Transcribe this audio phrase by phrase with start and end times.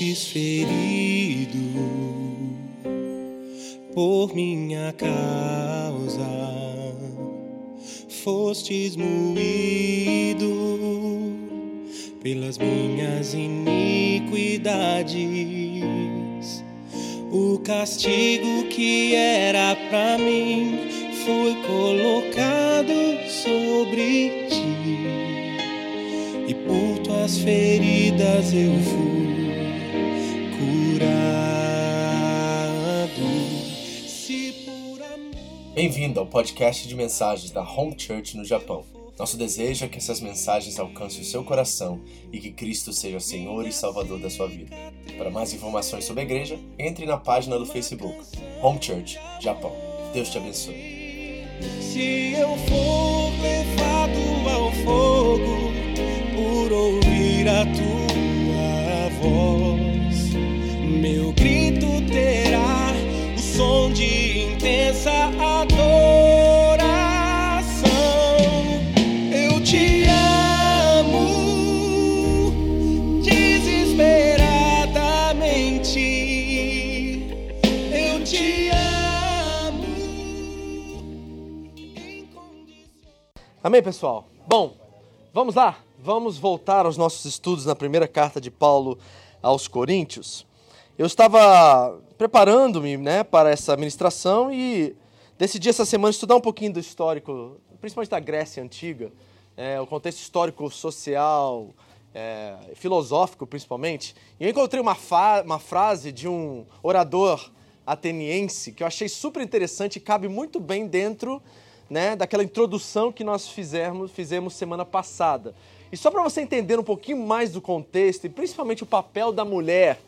[0.00, 1.58] Fostes ferido
[3.94, 6.26] por minha causa,
[8.08, 10.48] fostes moído
[12.22, 15.20] pelas minhas iniquidades.
[17.30, 20.78] O castigo que era para mim
[21.26, 24.64] foi colocado sobre ti,
[26.48, 28.99] e por tuas feridas eu fui
[36.00, 38.86] Bem-vindo ao podcast de mensagens da Home Church no Japão.
[39.18, 42.00] Nosso desejo é que essas mensagens alcancem o seu coração
[42.32, 44.74] e que Cristo seja Senhor e Salvador da sua vida.
[45.18, 48.16] Para mais informações sobre a igreja, entre na página do Facebook
[48.62, 49.76] Home Church Japão.
[50.14, 51.44] Deus te abençoe.
[51.82, 55.70] Se eu for levado ao fogo
[56.34, 60.32] por ouvir a tua voz,
[60.82, 62.90] meu grito terá
[63.36, 65.69] o som de intensa adoração.
[83.62, 84.26] Amém, pessoal?
[84.48, 84.74] Bom,
[85.34, 85.80] vamos lá?
[85.98, 88.98] Vamos voltar aos nossos estudos na primeira carta de Paulo
[89.42, 90.46] aos Coríntios.
[90.96, 94.96] Eu estava preparando-me né, para essa ministração e
[95.36, 99.12] decidi essa semana estudar um pouquinho do histórico, principalmente da Grécia Antiga,
[99.54, 101.68] é, o contexto histórico, social,
[102.14, 104.16] é, filosófico principalmente.
[104.40, 104.96] E eu encontrei uma,
[105.44, 107.50] uma frase de um orador
[107.86, 111.42] ateniense que eu achei super interessante e cabe muito bem dentro
[111.90, 115.52] né, daquela introdução que nós fizemos, fizemos semana passada.
[115.90, 119.44] E só para você entender um pouquinho mais do contexto e principalmente o papel da
[119.44, 120.00] mulher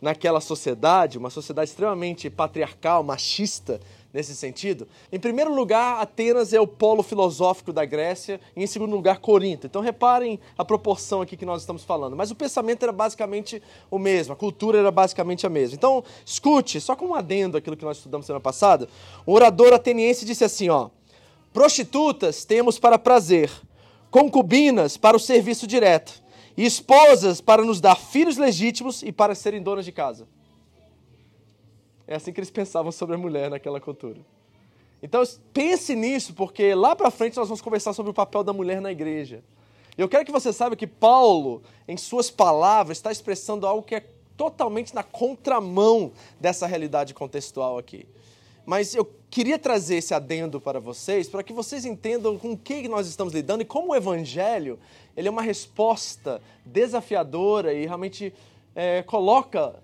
[0.00, 3.80] naquela sociedade, uma sociedade extremamente patriarcal, machista
[4.12, 4.88] nesse sentido.
[5.12, 9.66] Em primeiro lugar, Atenas é o polo filosófico da Grécia, e em segundo lugar, Corinto.
[9.66, 12.16] Então reparem a proporção aqui que nós estamos falando.
[12.16, 15.76] Mas o pensamento era basicamente o mesmo, a cultura era basicamente a mesma.
[15.76, 18.88] Então, escute, só como um adendo aquilo que nós estudamos semana passada,
[19.24, 20.90] o orador ateniense disse assim, ó:
[21.52, 23.50] Prostitutas temos para prazer,
[24.10, 26.22] concubinas para o serviço direto,
[26.56, 30.28] e esposas para nos dar filhos legítimos e para serem donas de casa.
[32.06, 34.20] É assim que eles pensavam sobre a mulher naquela cultura.
[35.02, 35.22] Então
[35.52, 38.92] pense nisso, porque lá para frente nós vamos conversar sobre o papel da mulher na
[38.92, 39.42] igreja.
[39.96, 44.04] Eu quero que você saiba que Paulo, em suas palavras, está expressando algo que é
[44.36, 48.06] totalmente na contramão dessa realidade contextual aqui.
[48.64, 52.88] Mas eu queria trazer esse adendo para vocês, para que vocês entendam com o que
[52.88, 54.78] nós estamos lidando e como o Evangelho
[55.16, 58.34] ele é uma resposta desafiadora e realmente
[58.74, 59.80] é, coloca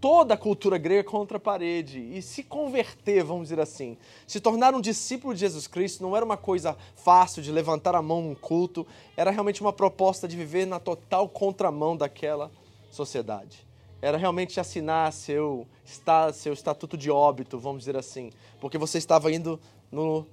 [0.00, 4.74] toda a cultura grega contra a parede e se converter, vamos dizer assim, se tornar
[4.74, 8.34] um discípulo de Jesus Cristo não era uma coisa fácil de levantar a mão num
[8.34, 8.86] culto,
[9.16, 12.50] era realmente uma proposta de viver na total contramão daquela
[12.90, 13.67] sociedade.
[14.00, 15.66] Era realmente assinar seu,
[16.32, 19.58] seu estatuto de óbito, vamos dizer assim, porque você estava indo
[19.90, 20.26] no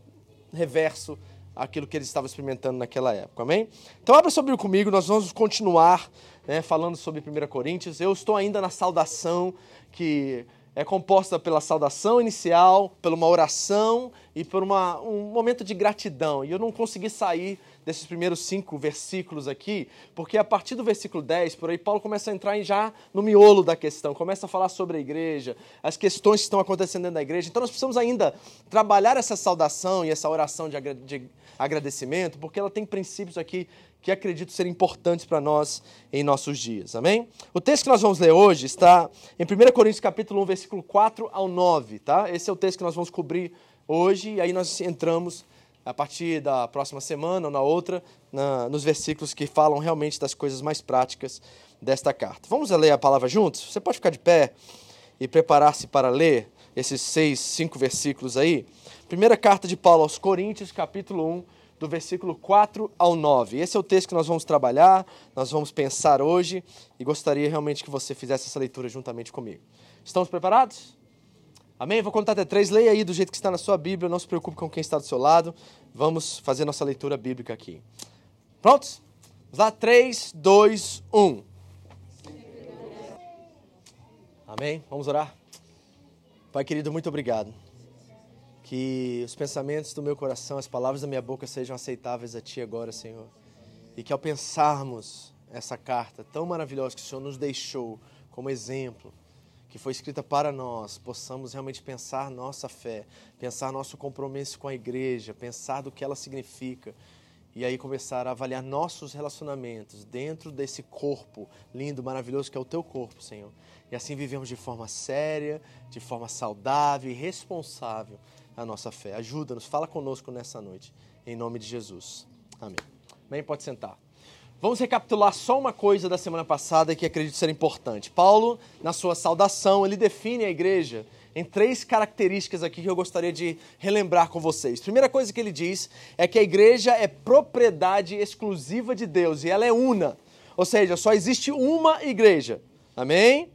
[0.53, 1.17] reverso
[1.55, 3.69] aquilo que eles estavam experimentando naquela época, amém?
[4.03, 6.11] Então abra Bíblia comigo, nós vamos continuar
[6.45, 8.01] né, falando sobre 1 Coríntios.
[8.01, 9.53] Eu estou ainda na saudação
[9.91, 10.45] que
[10.75, 16.43] é composta pela saudação inicial, por uma oração e por uma, um momento de gratidão.
[16.43, 21.21] E eu não consegui sair desses primeiros cinco versículos aqui, porque a partir do versículo
[21.21, 24.69] 10, por aí, Paulo começa a entrar já no miolo da questão, começa a falar
[24.69, 27.47] sobre a igreja, as questões que estão acontecendo dentro da igreja.
[27.47, 28.33] Então nós precisamos ainda
[28.69, 31.21] trabalhar essa saudação e essa oração de, agra- de
[31.59, 33.67] agradecimento, porque ela tem princípios aqui
[34.01, 35.81] que acredito ser importantes para nós
[36.13, 36.95] em nossos dias.
[36.95, 37.27] Amém?
[37.53, 39.09] O texto que nós vamos ler hoje está
[39.39, 42.29] em 1 Coríntios capítulo 1, versículo 4 ao 9, tá?
[42.31, 43.51] Esse é o texto que nós vamos cobrir
[43.87, 45.43] hoje e aí nós entramos
[45.85, 50.33] a partir da próxima semana ou na outra, na- nos versículos que falam realmente das
[50.33, 51.41] coisas mais práticas
[51.81, 52.49] desta carta.
[52.49, 53.61] Vamos ler a palavra juntos?
[53.71, 54.53] Você pode ficar de pé
[55.19, 58.65] e preparar-se para ler esses seis, cinco versículos aí.
[59.07, 61.43] Primeira carta de Paulo aos Coríntios, capítulo 1,
[61.77, 63.59] do versículo 4 ao 9.
[63.59, 65.05] Esse é o texto que nós vamos trabalhar,
[65.35, 66.63] nós vamos pensar hoje
[66.99, 69.61] e gostaria realmente que você fizesse essa leitura juntamente comigo.
[70.03, 70.94] Estamos preparados?
[71.77, 72.01] Amém?
[72.01, 72.69] Vou contar até três.
[72.69, 74.07] Leia aí do jeito que está na sua Bíblia.
[74.07, 75.53] Não se preocupe com quem está do seu lado.
[75.93, 77.81] Vamos fazer nossa leitura bíblica aqui.
[78.61, 79.01] Prontos?
[79.51, 79.71] Vamos lá?
[79.71, 81.43] Três, dois, um.
[84.47, 84.81] Amém?
[84.89, 85.35] Vamos orar?
[86.53, 87.53] Pai querido, muito obrigado.
[88.63, 92.61] Que os pensamentos do meu coração, as palavras da minha boca sejam aceitáveis a Ti
[92.61, 93.27] agora, Senhor.
[93.97, 97.99] E que ao pensarmos essa carta tão maravilhosa que o Senhor nos deixou
[98.31, 99.13] como exemplo,
[99.75, 103.05] que foi escrita para nós, possamos realmente pensar nossa fé,
[103.37, 106.95] pensar nosso compromisso com a igreja, pensar do que ela significa
[107.53, 112.63] e aí começar a avaliar nossos relacionamentos dentro desse corpo lindo, maravilhoso que é o
[112.63, 113.51] teu corpo, Senhor.
[113.91, 118.17] E assim vivemos de forma séria, de forma saudável e responsável
[118.55, 119.13] a nossa fé.
[119.15, 120.93] Ajuda-nos, fala conosco nessa noite,
[121.27, 122.25] em nome de Jesus.
[122.61, 122.77] Amém.
[123.29, 124.04] Bem, pode sentar.
[124.61, 128.09] Vamos recapitular só uma coisa da semana passada que acredito ser importante.
[128.09, 131.05] Paulo, na sua saudação, ele define a igreja
[131.35, 134.79] em três características aqui que eu gostaria de relembrar com vocês.
[134.79, 139.49] Primeira coisa que ele diz é que a igreja é propriedade exclusiva de Deus e
[139.49, 140.17] ela é una.
[140.55, 142.61] Ou seja, só existe uma igreja.
[142.95, 143.49] Amém?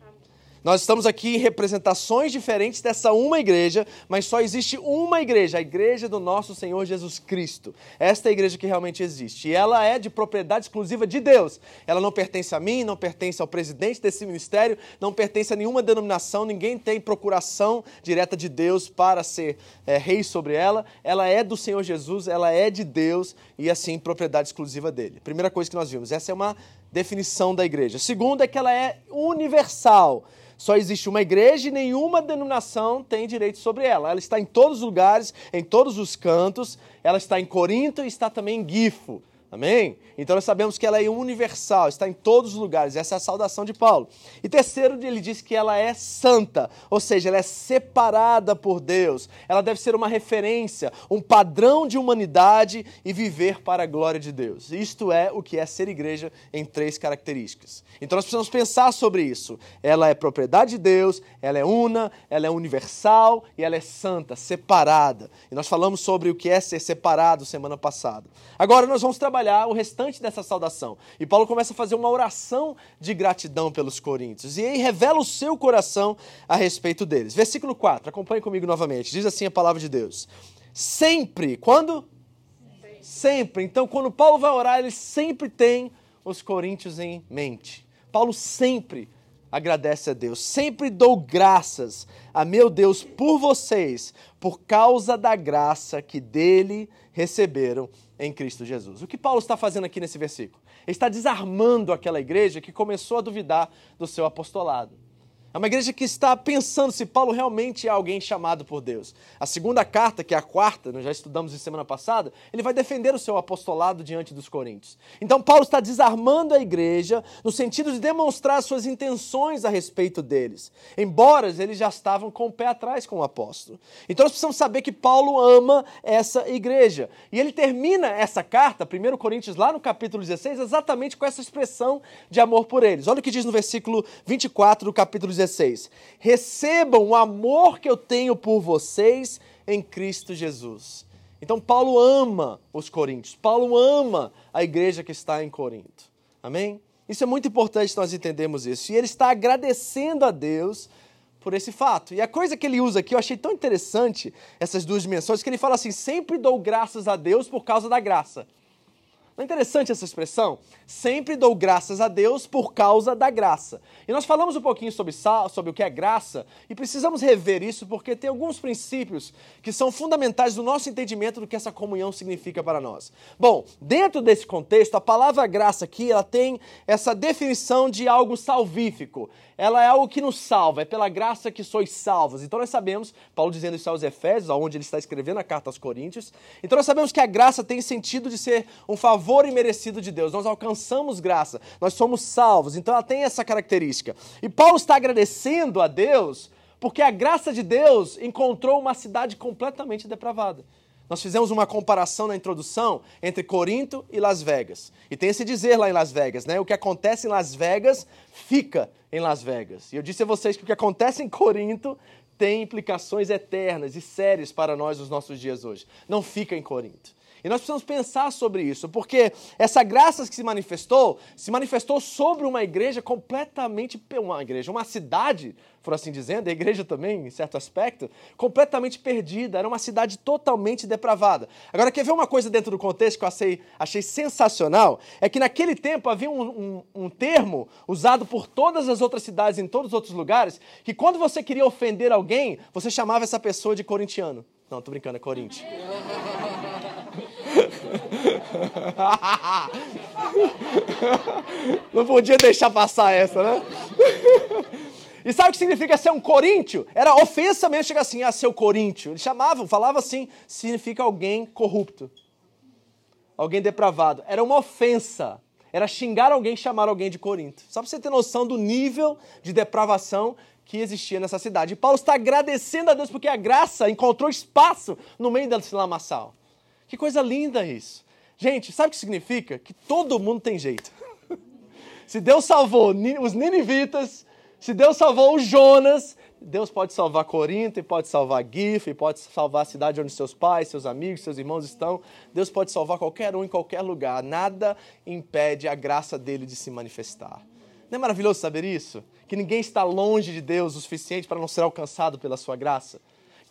[0.62, 5.60] Nós estamos aqui em representações diferentes dessa uma igreja, mas só existe uma igreja, a
[5.62, 7.74] igreja do nosso Senhor Jesus Cristo.
[7.98, 9.48] Esta é a igreja que realmente existe.
[9.48, 11.58] E ela é de propriedade exclusiva de Deus.
[11.86, 15.82] Ela não pertence a mim, não pertence ao presidente desse ministério, não pertence a nenhuma
[15.82, 20.84] denominação, ninguém tem procuração direta de Deus para ser é, rei sobre ela.
[21.02, 25.20] Ela é do Senhor Jesus, ela é de Deus e assim propriedade exclusiva dele.
[25.24, 26.54] Primeira coisa que nós vimos, essa é uma
[26.92, 27.98] definição da igreja.
[27.98, 30.26] Segunda é que ela é universal.
[30.60, 34.10] Só existe uma igreja e nenhuma denominação tem direito sobre ela.
[34.10, 36.78] Ela está em todos os lugares, em todos os cantos.
[37.02, 39.22] Ela está em Corinto e está também em Gifo.
[39.52, 39.98] Amém?
[40.16, 42.94] Então nós sabemos que ela é universal, está em todos os lugares.
[42.94, 44.08] Essa é a saudação de Paulo.
[44.44, 49.28] E terceiro, ele diz que ela é santa, ou seja, ela é separada por Deus.
[49.48, 54.30] Ela deve ser uma referência, um padrão de humanidade e viver para a glória de
[54.30, 54.70] Deus.
[54.70, 57.82] Isto é o que é ser igreja em três características.
[58.00, 59.58] Então nós precisamos pensar sobre isso.
[59.82, 64.36] Ela é propriedade de Deus, ela é una, ela é universal e ela é santa,
[64.36, 65.28] separada.
[65.50, 68.30] E nós falamos sobre o que é ser separado semana passada.
[68.56, 70.98] Agora nós vamos trabalhar trabalhar o restante dessa saudação.
[71.18, 74.58] E Paulo começa a fazer uma oração de gratidão pelos coríntios.
[74.58, 76.16] E aí revela o seu coração
[76.46, 77.34] a respeito deles.
[77.34, 79.10] Versículo 4, acompanhe comigo novamente.
[79.10, 80.28] Diz assim a palavra de Deus:
[80.72, 82.06] Sempre, quando?
[82.80, 82.98] Sempre.
[83.02, 83.64] sempre.
[83.64, 85.90] Então, quando Paulo vai orar, ele sempre tem
[86.22, 87.86] os coríntios em mente.
[88.12, 89.08] Paulo sempre
[89.50, 90.38] agradece a Deus.
[90.40, 97.88] Sempre dou graças a meu Deus por vocês, por causa da graça que dele receberam
[98.20, 99.02] em Cristo Jesus.
[99.02, 100.62] O que Paulo está fazendo aqui nesse versículo?
[100.86, 104.99] Ele está desarmando aquela igreja que começou a duvidar do seu apostolado.
[105.52, 109.12] É uma igreja que está pensando se Paulo realmente é alguém chamado por Deus.
[109.38, 112.72] A segunda carta, que é a quarta, nós já estudamos em semana passada, ele vai
[112.72, 114.96] defender o seu apostolado diante dos coríntios.
[115.20, 120.70] Então Paulo está desarmando a igreja no sentido de demonstrar suas intenções a respeito deles,
[120.96, 123.80] embora eles já estavam com o pé atrás com o apóstolo.
[124.08, 127.10] Então nós precisamos saber que Paulo ama essa igreja.
[127.32, 132.00] E ele termina essa carta, 1 Coríntios, lá no capítulo 16, exatamente com essa expressão
[132.30, 133.08] de amor por eles.
[133.08, 135.39] Olha o que diz no versículo 24 do capítulo 16.
[135.40, 141.06] 16: Recebam o amor que eu tenho por vocês em Cristo Jesus.
[141.40, 146.10] Então, Paulo ama os coríntios, Paulo ama a igreja que está em Corinto.
[146.42, 146.80] Amém?
[147.08, 148.92] Isso é muito importante nós entendermos isso.
[148.92, 150.88] E ele está agradecendo a Deus
[151.40, 152.14] por esse fato.
[152.14, 155.48] E a coisa que ele usa aqui, eu achei tão interessante, essas duas dimensões, que
[155.48, 158.46] ele fala assim: sempre dou graças a Deus por causa da graça.
[159.40, 160.58] É interessante essa expressão?
[160.86, 163.80] Sempre dou graças a Deus por causa da graça.
[164.06, 167.86] E nós falamos um pouquinho sobre, sobre o que é graça e precisamos rever isso
[167.86, 169.32] porque tem alguns princípios
[169.62, 173.10] que são fundamentais do nosso entendimento do que essa comunhão significa para nós.
[173.38, 179.30] Bom, dentro desse contexto, a palavra graça aqui ela tem essa definição de algo salvífico
[179.60, 182.42] ela é algo que nos salva, é pela graça que sois salvos.
[182.42, 185.76] Então nós sabemos, Paulo dizendo isso aos Efésios, onde ele está escrevendo a carta aos
[185.76, 190.10] Coríntios, então nós sabemos que a graça tem sentido de ser um favor imerecido de
[190.10, 190.32] Deus.
[190.32, 194.16] Nós alcançamos graça, nós somos salvos, então ela tem essa característica.
[194.40, 196.50] E Paulo está agradecendo a Deus
[196.80, 200.64] porque a graça de Deus encontrou uma cidade completamente depravada.
[201.10, 204.92] Nós fizemos uma comparação na introdução entre Corinto e Las Vegas.
[205.10, 206.60] E tem esse dizer lá em Las Vegas, né?
[206.60, 209.92] O que acontece em Las Vegas fica em Las Vegas.
[209.92, 211.98] E eu disse a vocês que o que acontece em Corinto
[212.40, 215.86] tem implicações eternas e sérias para nós nos nossos dias hoje.
[216.08, 217.14] Não fica em Corinto.
[217.44, 222.46] E nós precisamos pensar sobre isso, porque essa graça que se manifestou, se manifestou sobre
[222.46, 227.56] uma igreja completamente, uma igreja, uma cidade, por assim dizendo, a igreja também, em certo
[227.56, 231.48] aspecto, completamente perdida, era uma cidade totalmente depravada.
[231.72, 235.00] Agora, quer ver uma coisa dentro do contexto que eu achei, achei sensacional?
[235.20, 239.58] É que naquele tempo havia um, um, um termo usado por todas as outras cidades,
[239.58, 242.29] em todos os outros lugares, que quando você queria ofender alguém,
[242.72, 244.44] você chamava essa pessoa de corintiano.
[244.70, 245.68] Não, tô brincando, é Corinthians.
[251.92, 253.62] Não podia deixar passar essa, né?
[255.22, 256.86] E sabe o que significa ser um coríntio?
[256.94, 259.12] Era ofensa mesmo, chega assim, ah, seu coríntio.
[259.12, 262.10] Eles chamavam, falavam assim, significa alguém corrupto.
[263.36, 264.24] Alguém depravado.
[264.26, 265.38] Era uma ofensa.
[265.72, 267.62] Era xingar alguém, chamar alguém de Corinto.
[267.68, 271.74] Só para você ter noção do nível de depravação que existia nessa cidade.
[271.74, 276.34] E Paulo está agradecendo a Deus porque a graça encontrou espaço no meio desse lamaçal.
[276.86, 278.04] Que coisa linda isso.
[278.36, 279.58] Gente, sabe o que significa?
[279.58, 280.90] Que todo mundo tem jeito.
[282.06, 284.26] Se Deus salvou os ninivitas,
[284.58, 289.20] se Deus salvou o Jonas, Deus pode salvar Corinto, e pode salvar Gif, e pode
[289.20, 292.00] salvar a cidade onde seus pais, seus amigos, seus irmãos estão.
[292.32, 294.22] Deus pode salvar qualquer um em qualquer lugar.
[294.22, 294.76] Nada
[295.06, 297.40] impede a graça dele de se manifestar.
[297.90, 299.02] Não é maravilhoso saber isso?
[299.26, 303.00] Que ninguém está longe de Deus o suficiente para não ser alcançado pela sua graça.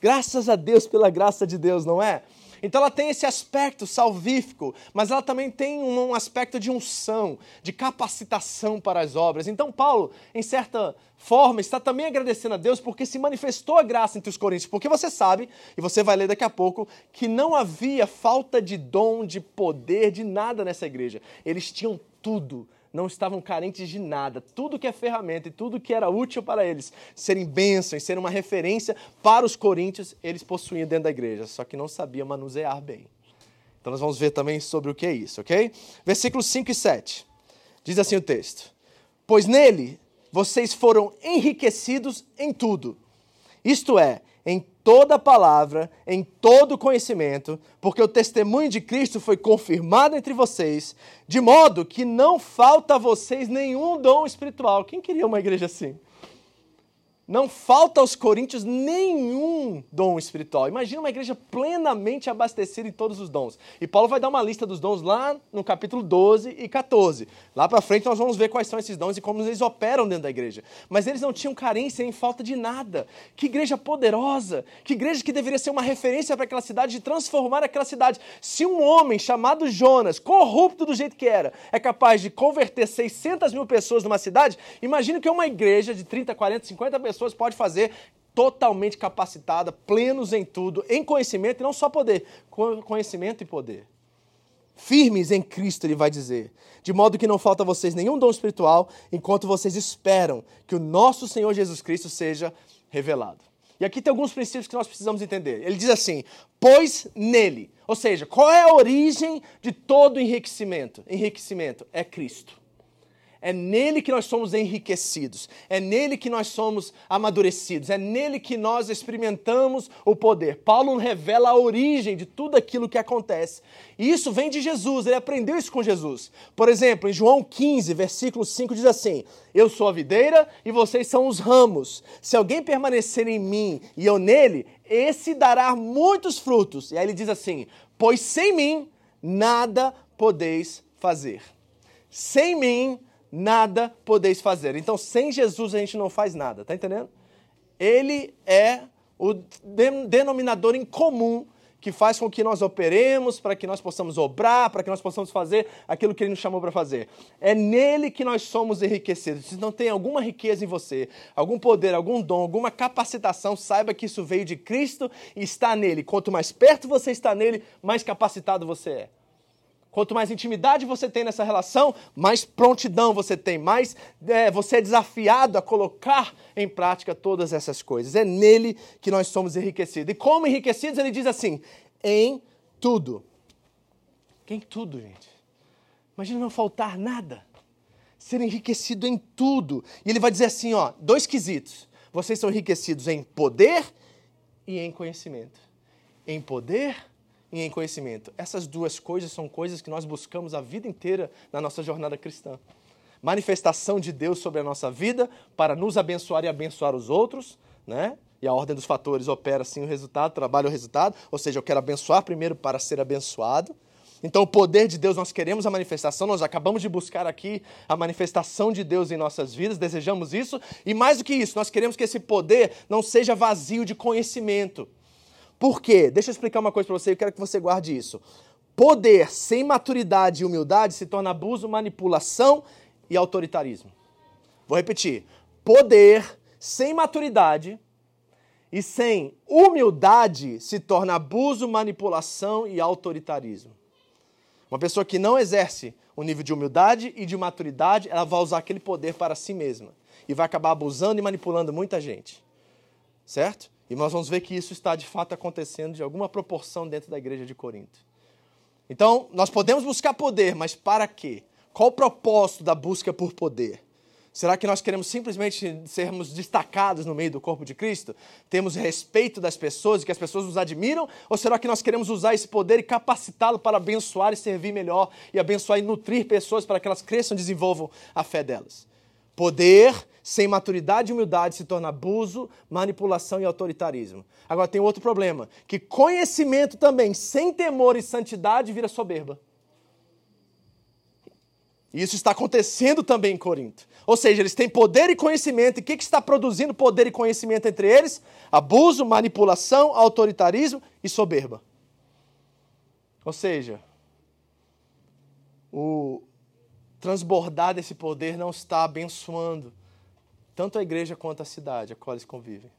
[0.01, 2.23] Graças a Deus pela graça de Deus, não é?
[2.63, 7.73] Então ela tem esse aspecto salvífico, mas ela também tem um aspecto de unção, de
[7.73, 9.47] capacitação para as obras.
[9.47, 14.17] Então Paulo, em certa forma, está também agradecendo a Deus porque se manifestou a graça
[14.17, 14.69] entre os coríntios.
[14.69, 18.77] Porque você sabe, e você vai ler daqui a pouco, que não havia falta de
[18.77, 21.21] dom, de poder, de nada nessa igreja.
[21.45, 24.41] Eles tinham tudo não estavam carentes de nada.
[24.41, 28.29] Tudo que é ferramenta e tudo que era útil para eles serem bênçãos, serem uma
[28.29, 33.07] referência para os coríntios, eles possuíam dentro da igreja, só que não sabiam manusear bem.
[33.79, 35.71] Então nós vamos ver também sobre o que é isso, ok?
[36.05, 37.25] Versículos 5 e 7.
[37.83, 38.73] Diz assim o texto:
[39.25, 39.99] Pois nele
[40.31, 42.97] vocês foram enriquecidos em tudo.
[43.63, 50.15] Isto é, em toda palavra, em todo conhecimento, porque o testemunho de Cristo foi confirmado
[50.15, 50.95] entre vocês,
[51.27, 54.83] de modo que não falta a vocês nenhum dom espiritual.
[54.83, 55.95] Quem queria uma igreja assim?
[57.29, 60.67] Não falta aos coríntios nenhum dom espiritual.
[60.67, 63.59] Imagina uma igreja plenamente abastecida em todos os dons.
[63.79, 67.27] E Paulo vai dar uma lista dos dons lá no capítulo 12 e 14.
[67.55, 70.23] Lá para frente nós vamos ver quais são esses dons e como eles operam dentro
[70.23, 70.63] da igreja.
[70.89, 73.05] Mas eles não tinham carência em falta de nada.
[73.35, 74.65] Que igreja poderosa!
[74.83, 78.19] Que igreja que deveria ser uma referência para aquela cidade de transformar aquela cidade.
[78.41, 83.53] Se um homem chamado Jonas, corrupto do jeito que era, é capaz de converter 600
[83.53, 87.55] mil pessoas numa cidade, imagine que uma igreja de 30, 40, 50 pessoas pessoas pode
[87.55, 87.91] fazer
[88.33, 92.25] totalmente capacitada, plenos em tudo, em conhecimento e não só poder,
[92.85, 93.85] conhecimento e poder.
[94.75, 98.29] Firmes em Cristo, ele vai dizer, de modo que não falta a vocês nenhum dom
[98.29, 102.53] espiritual, enquanto vocês esperam que o nosso Senhor Jesus Cristo seja
[102.89, 103.43] revelado.
[103.77, 105.63] E aqui tem alguns princípios que nós precisamos entender.
[105.65, 106.23] Ele diz assim:
[106.59, 111.03] pois nele, ou seja, qual é a origem de todo enriquecimento?
[111.07, 112.58] Enriquecimento é Cristo.
[113.41, 118.57] É nele que nós somos enriquecidos, é nele que nós somos amadurecidos, é nele que
[118.57, 120.57] nós experimentamos o poder.
[120.57, 123.61] Paulo revela a origem de tudo aquilo que acontece.
[123.97, 126.33] E isso vem de Jesus, ele aprendeu isso com Jesus.
[126.53, 131.07] Por exemplo, em João 15, versículo 5 diz assim: Eu sou a videira e vocês
[131.07, 132.03] são os ramos.
[132.21, 136.91] Se alguém permanecer em mim e eu nele, esse dará muitos frutos.
[136.91, 137.67] E aí ele diz assim:
[137.97, 138.89] Pois sem mim
[139.23, 141.41] nada podeis fazer.
[142.09, 142.99] Sem mim
[143.31, 144.75] nada podeis fazer.
[144.75, 147.09] Então, sem Jesus a gente não faz nada, tá entendendo?
[147.79, 148.81] Ele é
[149.17, 149.33] o
[150.07, 151.45] denominador em comum
[151.81, 155.31] que faz com que nós operemos, para que nós possamos obrar, para que nós possamos
[155.31, 157.07] fazer aquilo que ele nos chamou para fazer.
[157.39, 159.45] É nele que nós somos enriquecidos.
[159.45, 164.07] Se não tem alguma riqueza em você, algum poder, algum dom, alguma capacitação, saiba que
[164.07, 166.03] isso veio de Cristo e está nele.
[166.03, 169.09] Quanto mais perto você está nele, mais capacitado você é.
[169.91, 173.95] Quanto mais intimidade você tem nessa relação, mais prontidão você tem, mais
[174.27, 178.15] é, você é desafiado a colocar em prática todas essas coisas.
[178.15, 180.11] É nele que nós somos enriquecidos.
[180.11, 181.59] E como enriquecidos, ele diz assim:
[182.03, 182.41] em
[182.79, 183.23] tudo.
[184.47, 185.27] Em tudo, gente.
[186.15, 187.45] Imagina não faltar nada.
[188.17, 189.83] Ser enriquecido em tudo.
[190.05, 191.89] E ele vai dizer assim: ó, dois quesitos.
[192.13, 193.85] Vocês são enriquecidos em poder
[194.67, 195.59] e em conhecimento.
[196.27, 197.08] Em poder
[197.51, 198.33] e em conhecimento.
[198.37, 202.59] Essas duas coisas são coisas que nós buscamos a vida inteira na nossa jornada cristã.
[203.21, 208.17] Manifestação de Deus sobre a nossa vida para nos abençoar e abençoar os outros, né?
[208.41, 211.63] E a ordem dos fatores opera assim o resultado, trabalha o resultado, ou seja, eu
[211.63, 213.75] quero abençoar primeiro para ser abençoado.
[214.23, 217.95] Então, o poder de Deus, nós queremos a manifestação, nós acabamos de buscar aqui a
[217.95, 221.95] manifestação de Deus em nossas vidas, desejamos isso, e mais do que isso, nós queremos
[221.95, 224.87] que esse poder não seja vazio de conhecimento.
[225.59, 226.09] Por quê?
[226.09, 228.21] Deixa eu explicar uma coisa para você, eu quero que você guarde isso.
[228.75, 232.63] Poder sem maturidade e humildade se torna abuso, manipulação
[233.09, 233.91] e autoritarismo.
[234.65, 235.25] Vou repetir.
[235.65, 237.77] Poder sem maturidade
[238.71, 243.73] e sem humildade se torna abuso, manipulação e autoritarismo.
[244.71, 248.59] Uma pessoa que não exerce um nível de humildade e de maturidade, ela vai usar
[248.59, 249.89] aquele poder para si mesma
[250.27, 252.43] e vai acabar abusando e manipulando muita gente.
[253.25, 253.71] Certo?
[253.89, 257.17] E nós vamos ver que isso está de fato acontecendo de alguma proporção dentro da
[257.17, 257.99] igreja de Corinto.
[258.89, 261.43] Então, nós podemos buscar poder, mas para quê?
[261.73, 263.83] Qual o propósito da busca por poder?
[264.31, 268.15] Será que nós queremos simplesmente sermos destacados no meio do corpo de Cristo?
[268.49, 271.09] Temos respeito das pessoas e que as pessoas nos admiram?
[271.27, 275.09] Ou será que nós queremos usar esse poder e capacitá-lo para abençoar e servir melhor
[275.33, 278.87] e abençoar e nutrir pessoas para que elas cresçam e desenvolvam a fé delas?
[279.35, 279.95] Poder
[280.29, 284.23] sem maturidade e humildade se torna abuso, manipulação e autoritarismo.
[284.47, 289.39] Agora tem outro problema, que conhecimento também sem temor e santidade vira soberba.
[291.91, 293.87] E isso está acontecendo também em Corinto.
[294.05, 295.79] Ou seja, eles têm poder e conhecimento.
[295.79, 298.21] E o que, que está produzindo poder e conhecimento entre eles?
[298.51, 301.59] Abuso, manipulação, autoritarismo e soberba.
[303.25, 303.81] Ou seja,
[305.73, 306.21] o
[306.99, 309.73] transbordar desse poder não está abençoando
[310.59, 312.69] tanto a igreja quanto a cidade a qual eles convivem.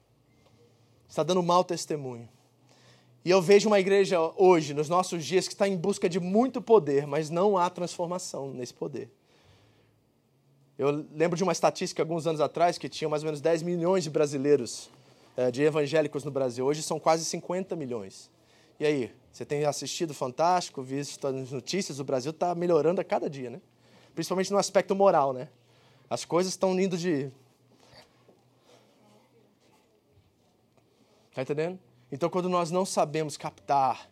[1.09, 2.29] Está dando mau testemunho.
[3.25, 6.61] E eu vejo uma igreja hoje, nos nossos dias, que está em busca de muito
[6.61, 9.11] poder, mas não há transformação nesse poder.
[10.79, 14.05] Eu lembro de uma estatística alguns anos atrás que tinha mais ou menos 10 milhões
[14.05, 14.91] de brasileiros,
[15.35, 16.67] é, de evangélicos no Brasil.
[16.67, 18.31] Hoje são quase 50 milhões.
[18.79, 23.31] E aí, você tem assistido Fantástico, visto as notícias, o Brasil está melhorando a cada
[23.31, 23.63] dia, né?
[24.15, 25.49] Principalmente no aspecto moral, né?
[26.11, 27.33] As coisas estão indo de.
[31.31, 31.79] Está entendendo?
[32.13, 34.11] Então, quando nós não sabemos captar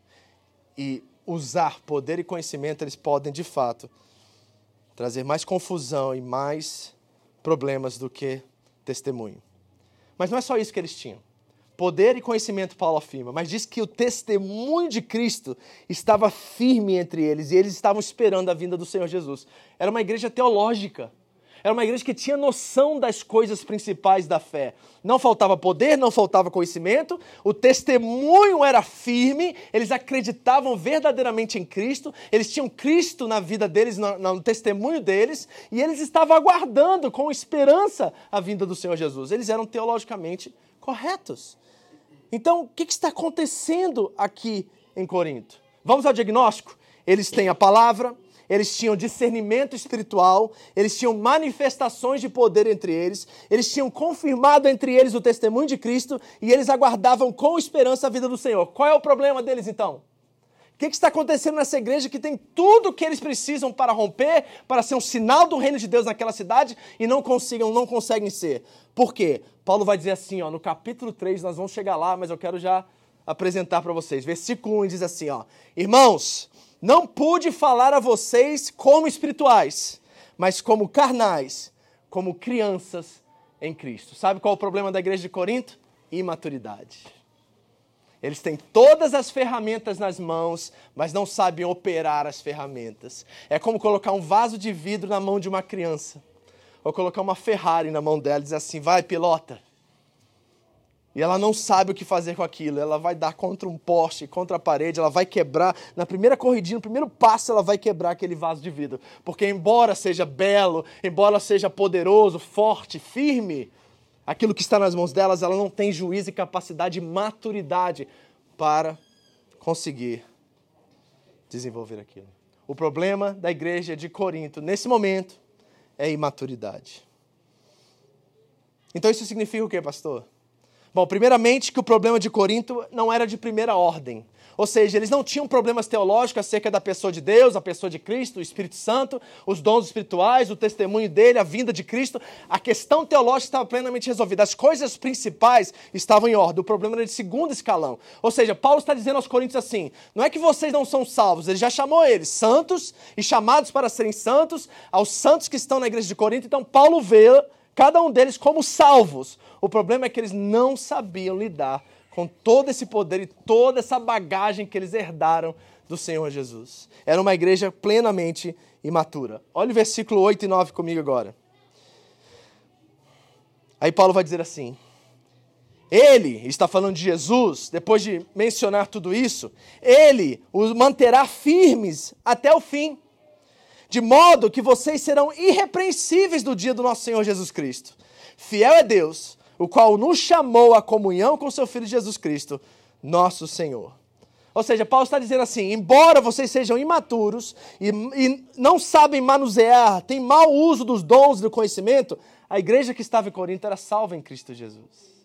[0.77, 3.91] e usar poder e conhecimento, eles podem, de fato,
[4.95, 6.95] trazer mais confusão e mais
[7.43, 8.43] problemas do que
[8.85, 9.43] testemunho.
[10.17, 11.19] Mas não é só isso que eles tinham.
[11.77, 15.57] Poder e conhecimento, Paulo afirma, mas diz que o testemunho de Cristo
[15.89, 19.47] estava firme entre eles e eles estavam esperando a vinda do Senhor Jesus.
[19.79, 21.13] Era uma igreja teológica.
[21.63, 24.75] Era uma igreja que tinha noção das coisas principais da fé.
[25.03, 32.13] Não faltava poder, não faltava conhecimento, o testemunho era firme, eles acreditavam verdadeiramente em Cristo,
[32.31, 37.31] eles tinham Cristo na vida deles, no, no testemunho deles, e eles estavam aguardando com
[37.31, 39.31] esperança a vinda do Senhor Jesus.
[39.31, 41.57] Eles eram teologicamente corretos.
[42.31, 45.57] Então, o que, que está acontecendo aqui em Corinto?
[45.85, 46.77] Vamos ao diagnóstico?
[47.07, 48.15] Eles têm a palavra,
[48.49, 54.95] eles tinham discernimento espiritual, eles tinham manifestações de poder entre eles, eles tinham confirmado entre
[54.95, 58.67] eles o testemunho de Cristo e eles aguardavam com esperança a vida do Senhor.
[58.69, 60.03] Qual é o problema deles então?
[60.75, 64.45] O que, está acontecendo nessa igreja que tem tudo o que eles precisam para romper,
[64.69, 68.31] para ser um sinal do reino de Deus naquela cidade e não consigam, não conseguem
[68.31, 68.63] ser?
[68.95, 69.43] Por quê?
[69.65, 72.61] Paulo vai dizer assim, ó, no capítulo 3, nós vamos chegar lá, mas eu quero
[72.61, 72.85] já
[73.27, 74.25] apresentar para vocês.
[74.25, 75.45] Versículo 1 diz assim, ó:
[75.77, 76.49] Irmãos,
[76.81, 80.01] não pude falar a vocês como espirituais,
[80.37, 81.73] mas como carnais,
[82.09, 83.23] como crianças
[83.61, 84.15] em Cristo.
[84.15, 85.79] Sabe qual é o problema da igreja de Corinto?
[86.11, 87.07] Imaturidade.
[88.23, 93.25] Eles têm todas as ferramentas nas mãos, mas não sabem operar as ferramentas.
[93.49, 96.23] É como colocar um vaso de vidro na mão de uma criança,
[96.83, 99.61] ou colocar uma Ferrari na mão dela e dizer assim: vai, pilota.
[101.15, 102.79] E ela não sabe o que fazer com aquilo.
[102.79, 105.75] Ela vai dar contra um poste, contra a parede, ela vai quebrar.
[105.97, 109.01] Na primeira corridinha, no primeiro passo, ela vai quebrar aquele vaso de vidro.
[109.25, 113.71] Porque, embora seja belo, embora seja poderoso, forte, firme,
[114.27, 118.07] aquilo que está nas mãos delas, ela não tem juízo e capacidade e maturidade
[118.57, 118.97] para
[119.59, 120.25] conseguir
[121.49, 122.29] desenvolver aquilo.
[122.67, 125.41] O problema da igreja de Corinto, nesse momento,
[125.97, 127.03] é imaturidade.
[128.95, 130.25] Então, isso significa o quê, pastor?
[130.95, 134.25] Bom, primeiramente que o problema de Corinto não era de primeira ordem.
[134.59, 137.97] Ou seja, eles não tinham problemas teológicos acerca da pessoa de Deus, a pessoa de
[137.97, 142.21] Cristo, o Espírito Santo, os dons espirituais, o testemunho dele, a vinda de Cristo.
[142.49, 144.43] A questão teológica estava plenamente resolvida.
[144.43, 146.61] As coisas principais estavam em ordem.
[146.61, 148.01] O problema era de segundo escalão.
[148.21, 151.47] Ou seja, Paulo está dizendo aos Coríntios assim: não é que vocês não são salvos,
[151.47, 155.87] ele já chamou eles santos e chamados para serem santos, aos santos que estão na
[155.87, 156.49] igreja de Corinto.
[156.49, 157.29] Então, Paulo vê
[157.77, 159.39] cada um deles como salvos.
[159.61, 163.99] O problema é que eles não sabiam lidar com todo esse poder e toda essa
[163.99, 165.55] bagagem que eles herdaram
[165.89, 166.89] do Senhor Jesus.
[167.07, 169.43] Era uma igreja plenamente imatura.
[169.55, 171.35] Olha o versículo 8 e 9 comigo agora.
[173.81, 174.77] Aí Paulo vai dizer assim:
[175.91, 182.53] Ele, está falando de Jesus, depois de mencionar tudo isso, ele os manterá firmes até
[182.53, 182.99] o fim
[183.89, 187.97] de modo que vocês serão irrepreensíveis do dia do nosso Senhor Jesus Cristo.
[188.37, 192.61] Fiel é Deus, o qual nos chamou à comunhão com seu Filho Jesus Cristo,
[193.03, 193.93] nosso Senhor.
[194.55, 200.03] Ou seja, Paulo está dizendo assim: embora vocês sejam imaturos e, e não sabem manusear,
[200.03, 202.19] têm mau uso dos dons do conhecimento,
[202.49, 205.19] a igreja que estava em Corinto era salva em Cristo Jesus.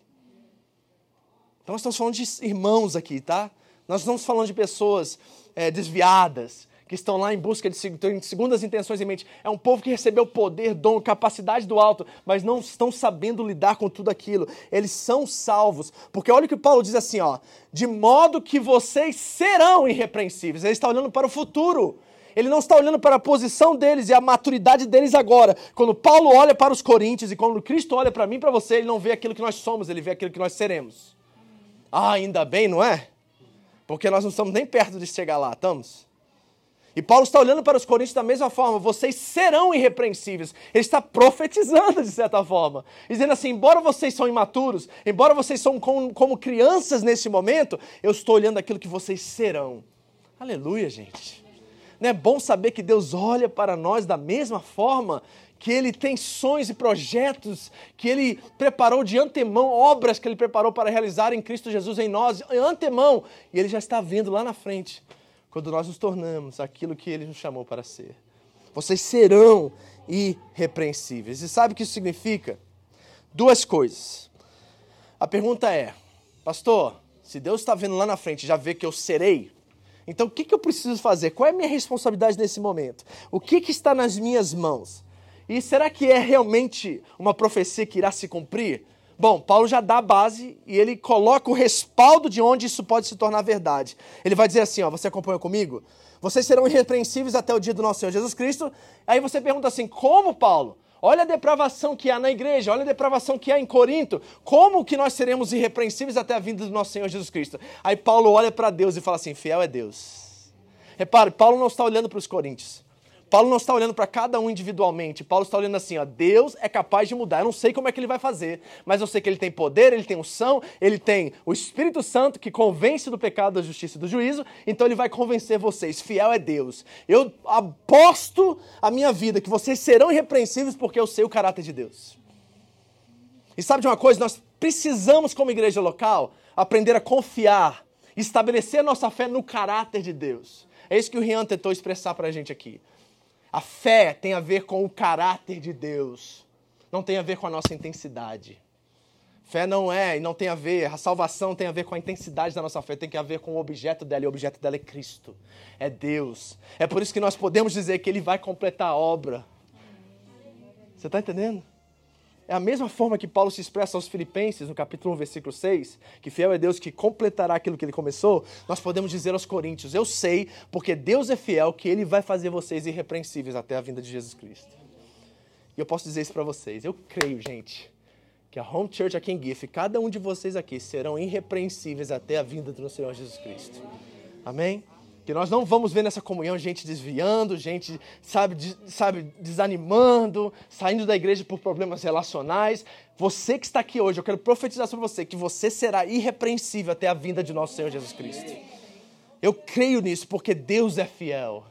[1.62, 3.50] Então nós estamos falando de irmãos aqui, tá?
[3.88, 5.18] Nós estamos falando de pessoas
[5.56, 9.26] é, desviadas, que estão lá em busca de segundas intenções em mente.
[9.42, 13.76] É um povo que recebeu poder, dom, capacidade do alto, mas não estão sabendo lidar
[13.76, 14.46] com tudo aquilo.
[14.70, 15.92] Eles são salvos.
[16.12, 17.38] Porque olha o que Paulo diz assim, ó.
[17.72, 20.62] De modo que vocês serão irrepreensíveis.
[20.62, 21.98] Ele está olhando para o futuro.
[22.36, 25.56] Ele não está olhando para a posição deles e a maturidade deles agora.
[25.74, 28.76] Quando Paulo olha para os coríntios e quando Cristo olha para mim e para você,
[28.76, 31.16] ele não vê aquilo que nós somos, ele vê aquilo que nós seremos.
[31.90, 33.08] Ah, ainda bem, não é?
[33.86, 36.06] Porque nós não estamos nem perto de chegar lá, estamos?
[36.96, 40.54] E Paulo está olhando para os coríntios da mesma forma, vocês serão irrepreensíveis.
[40.72, 45.80] Ele está profetizando de certa forma, dizendo assim: embora vocês são imaturos, embora vocês são
[45.80, 49.82] como, como crianças nesse momento, eu estou olhando aquilo que vocês serão.
[50.38, 51.44] Aleluia, gente.
[51.98, 55.22] Não é bom saber que Deus olha para nós da mesma forma
[55.58, 60.70] que Ele tem sonhos e projetos, que Ele preparou de antemão, obras que Ele preparou
[60.70, 64.44] para realizar em Cristo Jesus em nós, em antemão, e Ele já está vendo lá
[64.44, 65.02] na frente
[65.54, 68.16] quando nós nos tornamos aquilo que ele nos chamou para ser.
[68.74, 69.70] Vocês serão
[70.08, 71.42] irrepreensíveis.
[71.42, 72.58] E sabe o que isso significa?
[73.32, 74.28] Duas coisas.
[75.18, 75.94] A pergunta é,
[76.44, 79.52] pastor, se Deus está vendo lá na frente, já vê que eu serei,
[80.08, 81.30] então o que, que eu preciso fazer?
[81.30, 83.04] Qual é a minha responsabilidade nesse momento?
[83.30, 85.04] O que, que está nas minhas mãos?
[85.48, 88.84] E será que é realmente uma profecia que irá se cumprir?
[89.18, 93.06] Bom, Paulo já dá a base e ele coloca o respaldo de onde isso pode
[93.06, 93.96] se tornar verdade.
[94.24, 95.82] Ele vai dizer assim: ó, você acompanha comigo?
[96.20, 98.72] Vocês serão irrepreensíveis até o dia do nosso Senhor Jesus Cristo.
[99.06, 100.78] Aí você pergunta assim: como, Paulo?
[101.00, 104.22] Olha a depravação que há na igreja, olha a depravação que há em Corinto.
[104.42, 107.60] Como que nós seremos irrepreensíveis até a vinda do nosso Senhor Jesus Cristo?
[107.84, 110.50] Aí Paulo olha para Deus e fala assim: fiel é Deus.
[110.96, 112.83] Repare, Paulo não está olhando para os coríntios.
[113.34, 115.24] Paulo não está olhando para cada um individualmente.
[115.24, 117.40] Paulo está olhando assim, ó, Deus é capaz de mudar.
[117.40, 119.50] Eu não sei como é que ele vai fazer, mas eu sei que ele tem
[119.50, 123.98] poder, ele tem unção, ele tem o Espírito Santo que convence do pecado, da justiça
[123.98, 126.00] e do juízo, então ele vai convencer vocês.
[126.00, 126.84] Fiel é Deus.
[127.08, 131.72] Eu aposto a minha vida que vocês serão irrepreensíveis porque eu sei o caráter de
[131.72, 132.16] Deus.
[133.56, 134.20] E sabe de uma coisa?
[134.20, 137.84] Nós precisamos, como igreja local, aprender a confiar,
[138.16, 140.68] estabelecer a nossa fé no caráter de Deus.
[140.88, 142.80] É isso que o Rian tentou expressar para a gente aqui.
[143.54, 146.44] A fé tem a ver com o caráter de Deus,
[146.90, 148.60] não tem a ver com a nossa intensidade.
[149.44, 151.98] Fé não é e não tem a ver, a salvação tem a ver com a
[151.98, 154.74] intensidade da nossa fé, tem a ver com o objeto dela, e o objeto dela
[154.74, 155.36] é Cristo,
[155.78, 156.58] é Deus.
[156.80, 159.44] É por isso que nós podemos dizer que Ele vai completar a obra.
[160.96, 161.62] Você está entendendo?
[162.46, 165.98] É a mesma forma que Paulo se expressa aos Filipenses, no capítulo 1, versículo 6,
[166.20, 169.94] que fiel é Deus que completará aquilo que ele começou, nós podemos dizer aos Coríntios:
[169.94, 174.02] Eu sei, porque Deus é fiel, que ele vai fazer vocês irrepreensíveis até a vinda
[174.02, 174.68] de Jesus Cristo.
[175.76, 177.90] E eu posso dizer isso para vocês: eu creio, gente,
[178.50, 182.36] que a Home Church aqui em GIF, cada um de vocês aqui serão irrepreensíveis até
[182.36, 183.82] a vinda do Senhor Jesus Cristo.
[184.44, 184.84] Amém?
[185.24, 191.16] Que nós não vamos ver nessa comunhão gente desviando, gente, sabe, sabe, desanimando, saindo da
[191.16, 192.84] igreja por problemas relacionais.
[193.16, 197.08] Você que está aqui hoje, eu quero profetizar sobre você que você será irrepreensível até
[197.08, 198.52] a vinda de nosso Senhor Jesus Cristo.
[199.40, 201.64] Eu creio nisso porque Deus é fiel.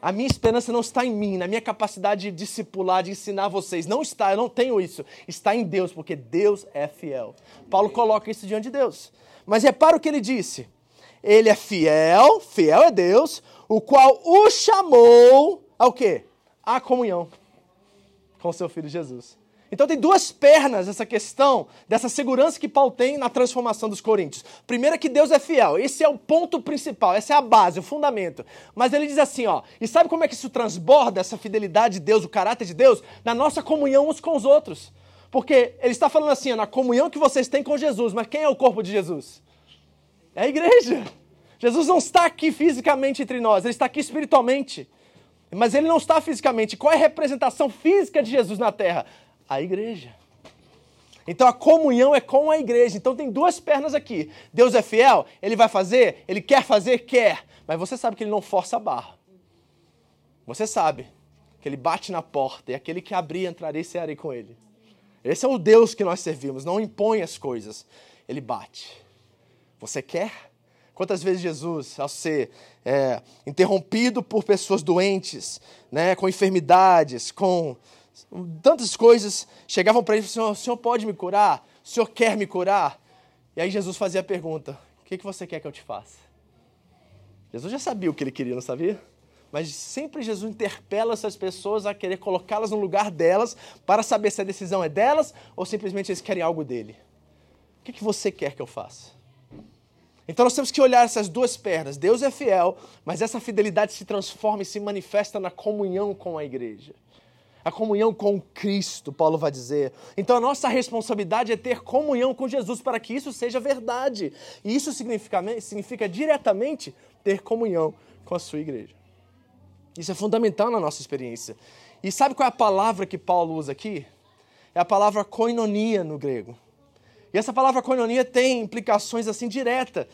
[0.00, 3.86] A minha esperança não está em mim, na minha capacidade de discipular, de ensinar vocês.
[3.86, 5.02] Não está, eu não tenho isso.
[5.26, 7.34] Está em Deus, porque Deus é fiel.
[7.70, 9.10] Paulo coloca isso diante de Deus.
[9.46, 10.68] Mas repara o que ele disse.
[11.24, 16.24] Ele é fiel, fiel é Deus, o qual o chamou ao quê?
[16.62, 17.28] À comunhão
[18.38, 19.38] com seu filho Jesus.
[19.72, 24.44] Então tem duas pernas essa questão dessa segurança que Paulo tem na transformação dos coríntios.
[24.66, 25.78] Primeiro é que Deus é fiel.
[25.78, 28.44] Esse é o ponto principal, essa é a base, o fundamento.
[28.74, 32.04] Mas ele diz assim, ó, e sabe como é que isso transborda essa fidelidade de
[32.04, 33.02] Deus, o caráter de Deus?
[33.24, 34.92] Na nossa comunhão uns com os outros.
[35.30, 38.42] Porque ele está falando assim, ó, na comunhão que vocês têm com Jesus, mas quem
[38.42, 39.42] é o corpo de Jesus?
[40.34, 41.04] É a igreja.
[41.58, 44.88] Jesus não está aqui fisicamente entre nós, ele está aqui espiritualmente.
[45.50, 46.76] Mas ele não está fisicamente.
[46.76, 49.06] Qual é a representação física de Jesus na terra?
[49.48, 50.14] A igreja.
[51.26, 52.96] Então a comunhão é com a igreja.
[52.96, 54.30] Então tem duas pernas aqui.
[54.52, 57.44] Deus é fiel, ele vai fazer, ele quer fazer, quer.
[57.66, 59.16] Mas você sabe que ele não força a barra.
[60.46, 61.06] Você sabe
[61.60, 64.58] que ele bate na porta e aquele que abrir entraria e cearei com ele.
[65.22, 67.86] Esse é o Deus que nós servimos, não impõe as coisas.
[68.28, 69.03] Ele bate.
[69.80, 70.32] Você quer?
[70.94, 72.50] Quantas vezes Jesus, ao ser
[72.84, 75.60] é, interrompido por pessoas doentes,
[75.90, 77.76] né, com enfermidades, com
[78.62, 81.66] tantas coisas, chegavam para ele e falavam, o senhor pode me curar?
[81.84, 83.00] O senhor quer me curar?
[83.56, 86.18] E aí Jesus fazia a pergunta, o que, que você quer que eu te faça?
[87.52, 89.00] Jesus já sabia o que ele queria, não sabia?
[89.50, 93.56] Mas sempre Jesus interpela essas pessoas a querer colocá-las no lugar delas
[93.86, 96.96] para saber se a decisão é delas ou simplesmente eles querem algo dele.
[97.80, 99.13] O que, que você quer que eu faça?
[100.26, 101.96] Então nós temos que olhar essas duas pernas.
[101.96, 106.44] Deus é fiel, mas essa fidelidade se transforma e se manifesta na comunhão com a
[106.44, 106.94] igreja.
[107.64, 109.92] A comunhão com Cristo, Paulo vai dizer.
[110.16, 114.32] Então a nossa responsabilidade é ter comunhão com Jesus para que isso seja verdade.
[114.62, 118.94] E isso significa, significa diretamente ter comunhão com a sua igreja.
[119.96, 121.56] Isso é fundamental na nossa experiência.
[122.02, 124.04] E sabe qual é a palavra que Paulo usa aqui?
[124.74, 126.56] É a palavra koinonia no grego.
[127.34, 130.06] E essa palavra koinonia tem implicações assim diretas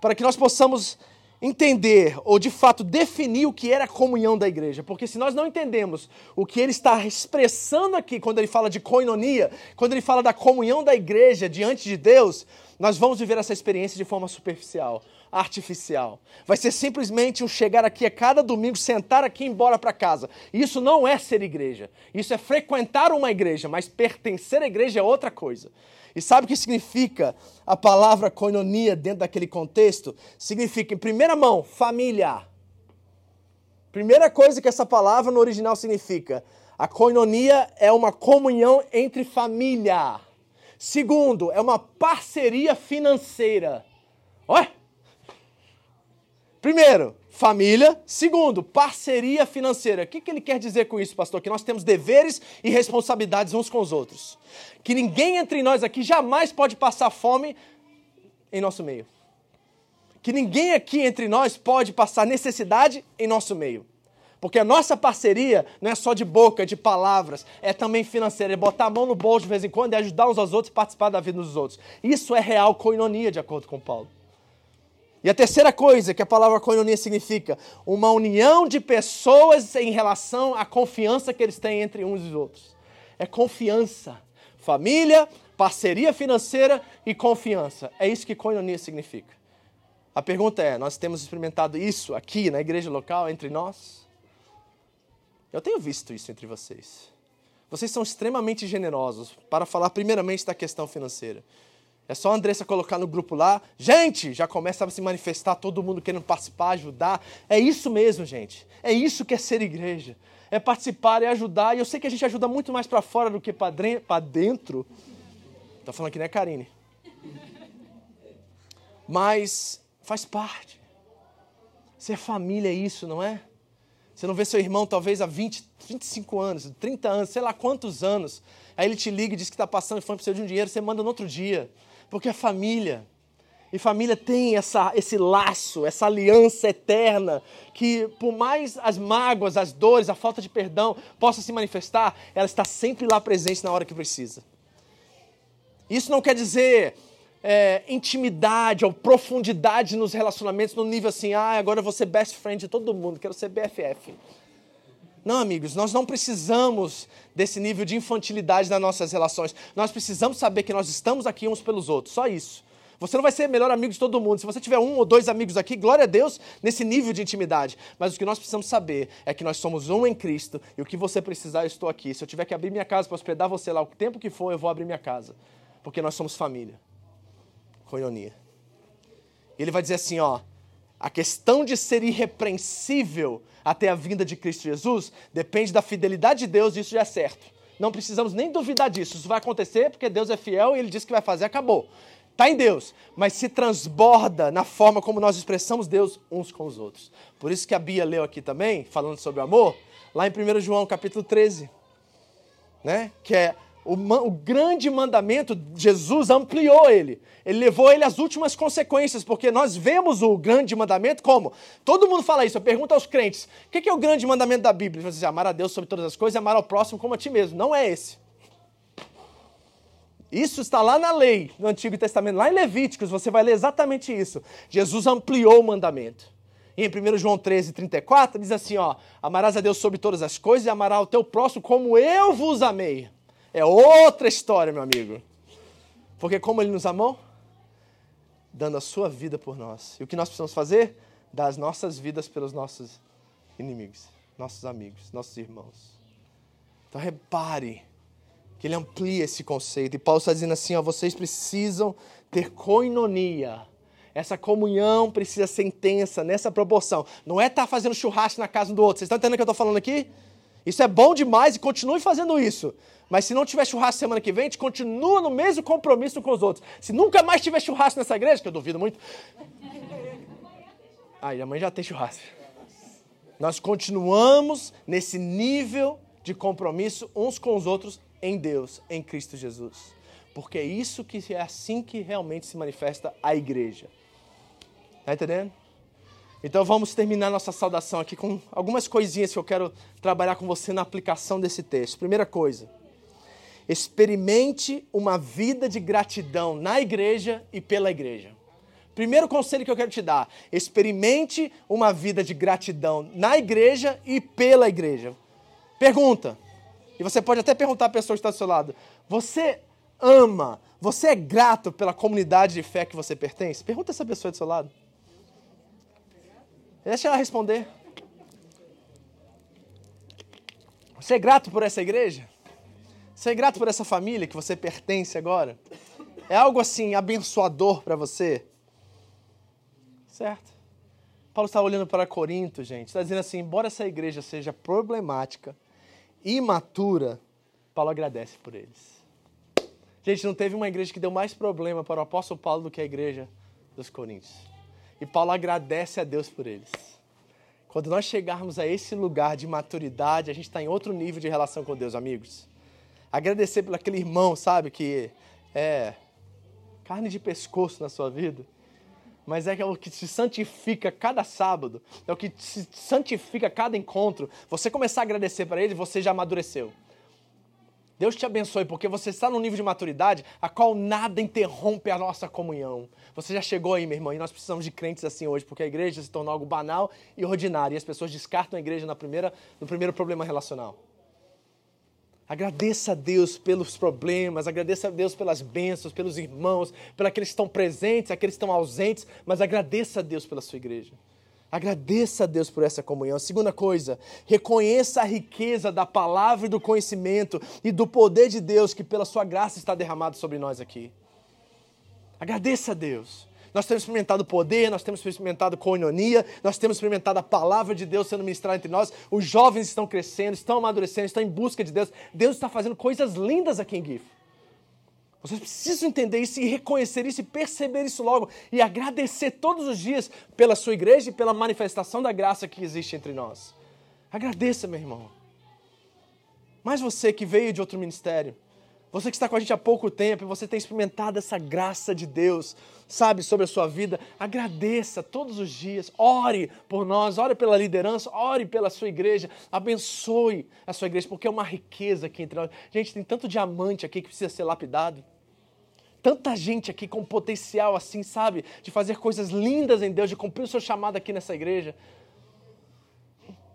[0.00, 0.96] para que nós possamos
[1.42, 4.80] entender ou de fato definir o que era a comunhão da igreja.
[4.80, 8.78] Porque se nós não entendemos o que ele está expressando aqui quando ele fala de
[8.78, 12.46] koinonia, quando ele fala da comunhão da igreja diante de Deus,
[12.82, 16.18] nós vamos viver essa experiência de forma superficial, artificial.
[16.44, 19.92] Vai ser simplesmente um chegar aqui a cada domingo, sentar aqui e ir embora para
[19.92, 20.28] casa.
[20.52, 21.88] Isso não é ser igreja.
[22.12, 25.70] Isso é frequentar uma igreja, mas pertencer à igreja é outra coisa.
[26.12, 30.12] E sabe o que significa a palavra koinonia dentro daquele contexto?
[30.36, 32.48] Significa, em primeira mão, família.
[33.92, 36.42] Primeira coisa que essa palavra no original significa:
[36.76, 40.20] a koinonia é uma comunhão entre família.
[40.84, 43.86] Segundo, é uma parceria financeira.
[44.48, 44.68] Olha!
[46.60, 48.02] Primeiro, família.
[48.04, 50.02] Segundo, parceria financeira.
[50.02, 51.40] O que, que ele quer dizer com isso, pastor?
[51.40, 54.36] Que nós temos deveres e responsabilidades uns com os outros.
[54.82, 57.54] Que ninguém entre nós aqui jamais pode passar fome
[58.52, 59.06] em nosso meio.
[60.20, 63.86] Que ninguém aqui entre nós pode passar necessidade em nosso meio.
[64.42, 68.56] Porque a nossa parceria não é só de boca, de palavras, é também financeira, é
[68.56, 70.72] botar a mão no bolso de vez em quando e ajudar uns aos outros e
[70.72, 71.78] participar da vida dos outros.
[72.02, 74.08] Isso é real coinonia, de acordo com Paulo.
[75.22, 80.56] E a terceira coisa que a palavra koinonia significa, uma união de pessoas em relação
[80.56, 82.74] à confiança que eles têm entre uns e os outros.
[83.20, 84.20] É confiança.
[84.56, 87.92] Família, parceria financeira e confiança.
[87.96, 89.36] É isso que koinonia significa.
[90.12, 94.01] A pergunta é: nós temos experimentado isso aqui na igreja local entre nós?
[95.52, 97.10] Eu tenho visto isso entre vocês.
[97.70, 101.44] Vocês são extremamente generosos para falar primeiramente da questão financeira.
[102.08, 103.62] É só a Andressa colocar no grupo lá.
[103.78, 107.24] Gente, já começa a se manifestar, todo mundo querendo participar, ajudar.
[107.48, 108.66] É isso mesmo, gente.
[108.82, 110.16] É isso que é ser igreja.
[110.50, 111.74] É participar, é ajudar.
[111.74, 114.86] E eu sei que a gente ajuda muito mais para fora do que para dentro.
[115.84, 116.68] Tá falando aqui, né, Karine?
[119.08, 120.80] Mas faz parte.
[121.96, 123.40] Ser família é isso, não é?
[124.22, 128.04] Você não vê seu irmão talvez há 20, 25 anos, 30 anos, sei lá quantos
[128.04, 128.40] anos.
[128.76, 130.80] Aí ele te liga e diz que está passando fome, precisa de um dinheiro, você
[130.80, 131.68] manda no outro dia.
[132.08, 133.04] Porque é família.
[133.72, 137.42] E família tem essa, esse laço, essa aliança eterna,
[137.74, 142.46] que por mais as mágoas, as dores, a falta de perdão possa se manifestar, ela
[142.46, 144.44] está sempre lá presente na hora que precisa.
[145.90, 146.94] Isso não quer dizer
[147.42, 152.36] é, intimidade ou profundidade nos relacionamentos, no nível assim, ah, agora eu vou ser best
[152.36, 154.14] friend de todo mundo, quero ser BFF.
[155.24, 159.54] Não, amigos, nós não precisamos desse nível de infantilidade nas nossas relações.
[159.74, 162.64] Nós precisamos saber que nós estamos aqui uns pelos outros, só isso.
[162.98, 164.38] Você não vai ser melhor amigo de todo mundo.
[164.38, 167.76] Se você tiver um ou dois amigos aqui, glória a Deus nesse nível de intimidade.
[167.98, 170.84] Mas o que nós precisamos saber é que nós somos um em Cristo e o
[170.84, 172.14] que você precisar, eu estou aqui.
[172.14, 174.52] Se eu tiver que abrir minha casa para hospedar você lá o tempo que for,
[174.52, 175.34] eu vou abrir minha casa.
[175.82, 176.78] Porque nós somos família.
[177.92, 178.32] Coinonia.
[179.58, 180.40] Ele vai dizer assim, ó,
[180.98, 186.46] a questão de ser irrepreensível até a vinda de Cristo Jesus depende da fidelidade de
[186.46, 187.44] Deus e isso já é certo.
[187.78, 189.18] Não precisamos nem duvidar disso.
[189.18, 191.86] Isso vai acontecer porque Deus é fiel e Ele disse que vai fazer, acabou.
[192.30, 196.78] Está em Deus, mas se transborda na forma como nós expressamos Deus uns com os
[196.78, 197.12] outros.
[197.38, 199.76] Por isso que a Bia leu aqui também, falando sobre o amor,
[200.14, 201.68] lá em 1 João capítulo 13,
[202.82, 203.12] né?
[203.22, 207.20] que é o, o, grande mandamento, Jesus ampliou ele.
[207.44, 211.52] Ele levou ele às últimas consequências, porque nós vemos o grande mandamento como?
[211.84, 212.56] Todo mundo fala isso.
[212.56, 215.02] Eu pergunto aos crentes: o que é o grande mandamento da Bíblia?
[215.02, 217.18] Você diz, amar a Deus sobre todas as coisas e amar ao próximo como a
[217.18, 217.58] ti mesmo.
[217.58, 218.16] Não é esse.
[220.30, 224.16] Isso está lá na lei, no Antigo Testamento, lá em Levíticos, você vai ler exatamente
[224.18, 224.42] isso.
[224.70, 226.32] Jesus ampliou o mandamento.
[226.74, 230.38] E em 1 João 13, 34, diz assim: ó, amarás a Deus sobre todas as
[230.38, 233.10] coisas e amarás o teu próximo como eu vos amei.
[233.54, 235.20] É outra história, meu amigo.
[236.18, 237.18] Porque como ele nos amou?
[238.52, 239.96] Dando a sua vida por nós.
[240.00, 240.96] E o que nós precisamos fazer?
[241.32, 243.00] Dar as nossas vidas pelos nossos
[243.58, 244.06] inimigos,
[244.38, 245.98] nossos amigos, nossos irmãos.
[246.88, 247.82] Então repare
[248.58, 249.94] que ele amplia esse conceito.
[249.94, 251.94] E Paulo está dizendo assim: ó, vocês precisam
[252.30, 253.66] ter coinonia.
[254.14, 257.06] Essa comunhão precisa ser intensa nessa proporção.
[257.24, 258.98] Não é estar tá fazendo churrasco na casa do outro.
[258.98, 260.06] Vocês estão entendendo o que eu estou falando aqui?
[260.64, 262.74] Isso é bom demais e continue fazendo isso.
[263.10, 266.30] Mas se não tiver churrasco semana que vem, a gente continua no mesmo compromisso com
[266.30, 266.64] os outros.
[266.80, 268.98] Se nunca mais tiver churrasco nessa igreja, que eu duvido muito.
[271.20, 272.22] Ai, a mãe já tem churrasco.
[273.38, 279.92] Nós continuamos nesse nível de compromisso uns com os outros em Deus, em Cristo Jesus.
[280.34, 283.88] Porque é isso que é assim que realmente se manifesta a igreja.
[285.04, 285.52] Tá entendendo?
[286.44, 290.72] Então vamos terminar nossa saudação aqui com algumas coisinhas que eu quero trabalhar com você
[290.72, 291.98] na aplicação desse texto.
[291.98, 292.68] Primeira coisa,
[293.68, 298.30] experimente uma vida de gratidão na igreja e pela igreja.
[298.92, 304.20] Primeiro conselho que eu quero te dar: experimente uma vida de gratidão na igreja e
[304.20, 305.14] pela igreja.
[305.78, 306.36] Pergunta,
[306.98, 308.74] e você pode até perguntar à pessoa que está do seu lado:
[309.08, 309.60] você
[310.00, 313.62] ama, você é grato pela comunidade de fé que você pertence?
[313.62, 314.81] Pergunta essa pessoa do seu lado.
[316.84, 317.66] Deixa ela responder.
[320.96, 322.28] Você é grato por essa igreja?
[323.14, 325.58] Você é grato por essa família que você pertence agora?
[326.28, 328.44] É algo assim abençoador para você?
[330.08, 330.52] Certo?
[331.32, 332.88] Paulo está olhando para Corinto, gente.
[332.88, 335.56] Está dizendo assim: embora essa igreja seja problemática,
[336.24, 337.20] imatura,
[337.74, 339.02] Paulo agradece por eles.
[340.02, 342.80] Gente, não teve uma igreja que deu mais problema para o apóstolo Paulo do que
[342.80, 343.28] a igreja
[343.76, 344.51] dos Coríntios.
[345.02, 346.70] E Paulo agradece a Deus por eles.
[347.66, 351.28] Quando nós chegarmos a esse lugar de maturidade, a gente está em outro nível de
[351.28, 352.48] relação com Deus, amigos.
[353.10, 355.10] Agradecer por aquele irmão, sabe, que
[355.52, 355.94] é
[356.84, 358.46] carne de pescoço na sua vida
[359.26, 364.28] mas é o que te santifica cada sábado, é o que te santifica cada encontro.
[364.48, 366.72] Você começar a agradecer para Ele, você já amadureceu.
[368.02, 371.96] Deus te abençoe, porque você está num nível de maturidade a qual nada interrompe a
[371.96, 372.88] nossa comunhão.
[373.14, 375.66] Você já chegou aí, meu irmão, e nós precisamos de crentes assim hoje, porque a
[375.66, 379.32] igreja se tornou algo banal e ordinário, e as pessoas descartam a igreja na primeira,
[379.60, 380.76] no primeiro problema relacional.
[382.28, 387.46] Agradeça a Deus pelos problemas, agradeça a Deus pelas bênçãos, pelos irmãos, pelos que estão
[387.46, 390.92] presentes, aqueles que estão ausentes, mas agradeça a Deus pela sua igreja.
[391.52, 393.18] Agradeça a Deus por essa comunhão.
[393.18, 398.72] Segunda coisa, reconheça a riqueza da palavra e do conhecimento e do poder de Deus
[398.72, 400.90] que pela sua graça está derramado sobre nós aqui.
[402.18, 403.28] Agradeça a Deus.
[403.52, 408.06] Nós temos experimentado poder, nós temos experimentado coinonia, nós temos experimentado a palavra de Deus
[408.06, 408.90] sendo ministrada entre nós.
[409.10, 411.92] Os jovens estão crescendo, estão amadurecendo, estão em busca de Deus.
[412.14, 414.02] Deus está fazendo coisas lindas aqui em GIF.
[415.22, 419.78] Vocês precisam entender isso e reconhecer isso e perceber isso logo e agradecer todos os
[419.78, 423.54] dias pela sua igreja e pela manifestação da graça que existe entre nós.
[424.10, 425.10] Agradeça, meu irmão.
[426.64, 428.36] Mas você que veio de outro ministério,
[428.92, 431.94] você que está com a gente há pouco tempo e você tem experimentado essa graça
[431.94, 432.54] de Deus,
[432.86, 438.10] sabe, sobre a sua vida, agradeça todos os dias, ore por nós, ore pela liderança,
[438.14, 442.50] ore pela sua igreja, abençoe a sua igreja, porque é uma riqueza aqui entre nós.
[442.70, 445.02] Gente, tem tanto diamante aqui que precisa ser lapidado.
[446.02, 450.42] Tanta gente aqui com potencial assim, sabe, de fazer coisas lindas em Deus, de cumprir
[450.42, 451.74] o seu chamado aqui nessa igreja.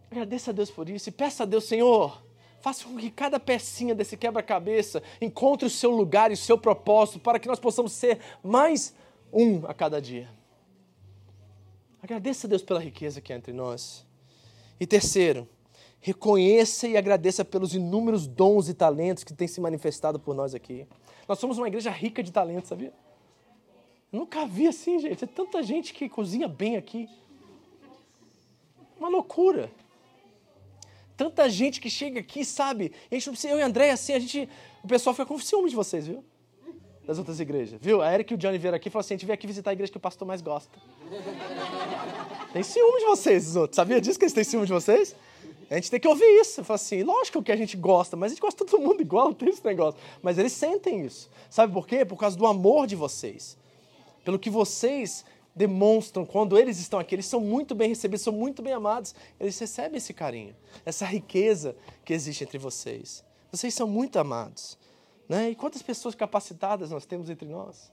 [0.10, 2.24] Agradeça a Deus por isso e peça a Deus, Senhor,
[2.60, 7.20] Faça com que cada pecinha desse quebra-cabeça encontre o seu lugar e o seu propósito
[7.20, 8.94] para que nós possamos ser mais
[9.32, 10.30] um a cada dia.
[12.02, 14.06] Agradeça a Deus pela riqueza que há entre nós.
[14.80, 15.48] E terceiro,
[16.00, 20.88] reconheça e agradeça pelos inúmeros dons e talentos que têm se manifestado por nós aqui.
[21.28, 22.94] Nós somos uma igreja rica de talentos, sabia?
[24.12, 25.24] nunca vi assim, gente.
[25.24, 27.10] É tanta gente que cozinha bem aqui.
[29.00, 29.70] Uma loucura.
[31.18, 32.94] Tanta gente que chega aqui, sabe?
[33.12, 34.48] A gente não precisa, eu e André, assim, a gente.
[34.84, 36.24] O pessoal fica com ciúme de vocês, viu?
[37.08, 37.80] Das outras igrejas.
[37.82, 38.04] Viu?
[38.04, 39.72] A Eric e o Johnny vieram aqui e falaram assim: a gente veio aqui visitar
[39.72, 40.78] a igreja que o pastor mais gosta.
[42.54, 43.76] Tem ciúme de vocês, os outros.
[43.76, 45.16] Sabia disso que eles têm ciúme de vocês?
[45.70, 46.64] A gente tem que ouvir isso.
[46.64, 49.26] Fala assim, lógico que a gente gosta, mas a gente gosta de todo mundo igual,
[49.26, 50.00] não tem esse negócio.
[50.22, 51.30] Mas eles sentem isso.
[51.50, 52.06] Sabe por quê?
[52.06, 53.58] Por causa do amor de vocês.
[54.24, 55.26] Pelo que vocês
[55.58, 59.58] demonstram quando eles estão aqui, eles são muito bem recebidos, são muito bem amados, eles
[59.58, 60.56] recebem esse carinho,
[60.86, 63.26] essa riqueza que existe entre vocês.
[63.52, 64.78] Vocês são muito amados.
[65.28, 65.50] Né?
[65.50, 67.92] E quantas pessoas capacitadas nós temos entre nós?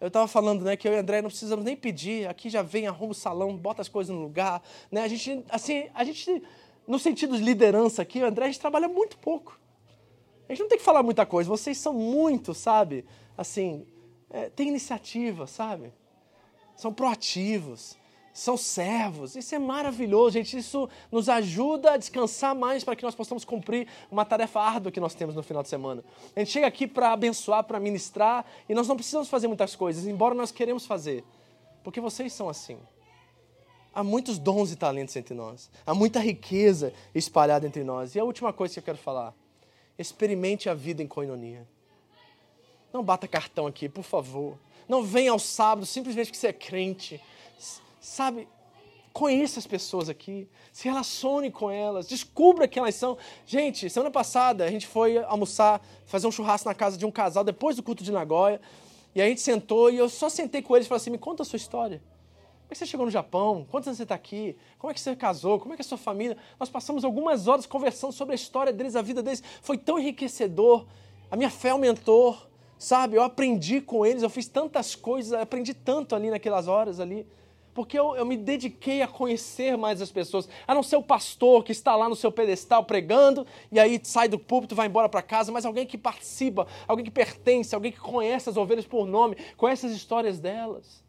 [0.00, 2.88] Eu estava falando né, que eu e André não precisamos nem pedir, aqui já vem,
[2.88, 4.60] arruma o salão, bota as coisas no lugar.
[4.90, 5.02] Né?
[5.02, 6.42] A gente, assim, a gente,
[6.86, 9.58] no sentido de liderança aqui, o André, a gente trabalha muito pouco.
[10.48, 13.04] A gente não tem que falar muita coisa, vocês são muito, sabe?
[13.38, 13.86] Assim,
[14.28, 15.92] é, tem iniciativa, sabe?
[16.76, 17.96] São proativos,
[18.32, 19.36] são servos.
[19.36, 20.56] Isso é maravilhoso, gente.
[20.56, 25.00] Isso nos ajuda a descansar mais para que nós possamos cumprir uma tarefa árdua que
[25.00, 26.02] nós temos no final de semana.
[26.34, 30.06] A gente chega aqui para abençoar, para ministrar, e nós não precisamos fazer muitas coisas,
[30.06, 31.24] embora nós queremos fazer.
[31.84, 32.78] porque vocês são assim.
[33.94, 35.70] Há muitos dons e talentos entre nós.
[35.84, 38.14] Há muita riqueza espalhada entre nós.
[38.14, 39.34] E a última coisa que eu quero falar:
[39.98, 41.66] experimente a vida em coinonia.
[42.92, 44.56] Não bata cartão aqui, por favor.
[44.88, 47.20] Não venha ao sábado simplesmente porque você é crente.
[48.00, 48.48] Sabe,
[49.12, 53.16] conheça as pessoas aqui, se relacione com elas, descubra quem elas são.
[53.46, 57.44] Gente, semana passada a gente foi almoçar, fazer um churrasco na casa de um casal
[57.44, 58.60] depois do culto de Nagoya.
[59.14, 61.42] E a gente sentou e eu só sentei com eles e falei assim: me conta
[61.42, 61.98] a sua história.
[61.98, 63.66] Como é que você chegou no Japão?
[63.70, 64.56] Quantos anos você está aqui?
[64.78, 65.60] Como é que você casou?
[65.60, 66.38] Como é que é a sua família?
[66.58, 69.42] Nós passamos algumas horas conversando sobre a história deles, a vida deles.
[69.60, 70.86] Foi tão enriquecedor.
[71.30, 72.38] A minha fé aumentou,
[72.82, 73.16] sabe?
[73.16, 77.26] Eu aprendi com eles, eu fiz tantas coisas, aprendi tanto ali naquelas horas ali.
[77.72, 81.64] Porque eu, eu me dediquei a conhecer mais as pessoas, a não ser o pastor
[81.64, 85.22] que está lá no seu pedestal pregando e aí sai do púlpito, vai embora para
[85.22, 89.36] casa, mas alguém que participa, alguém que pertence, alguém que conhece as ovelhas por nome,
[89.56, 91.02] conhece as histórias delas.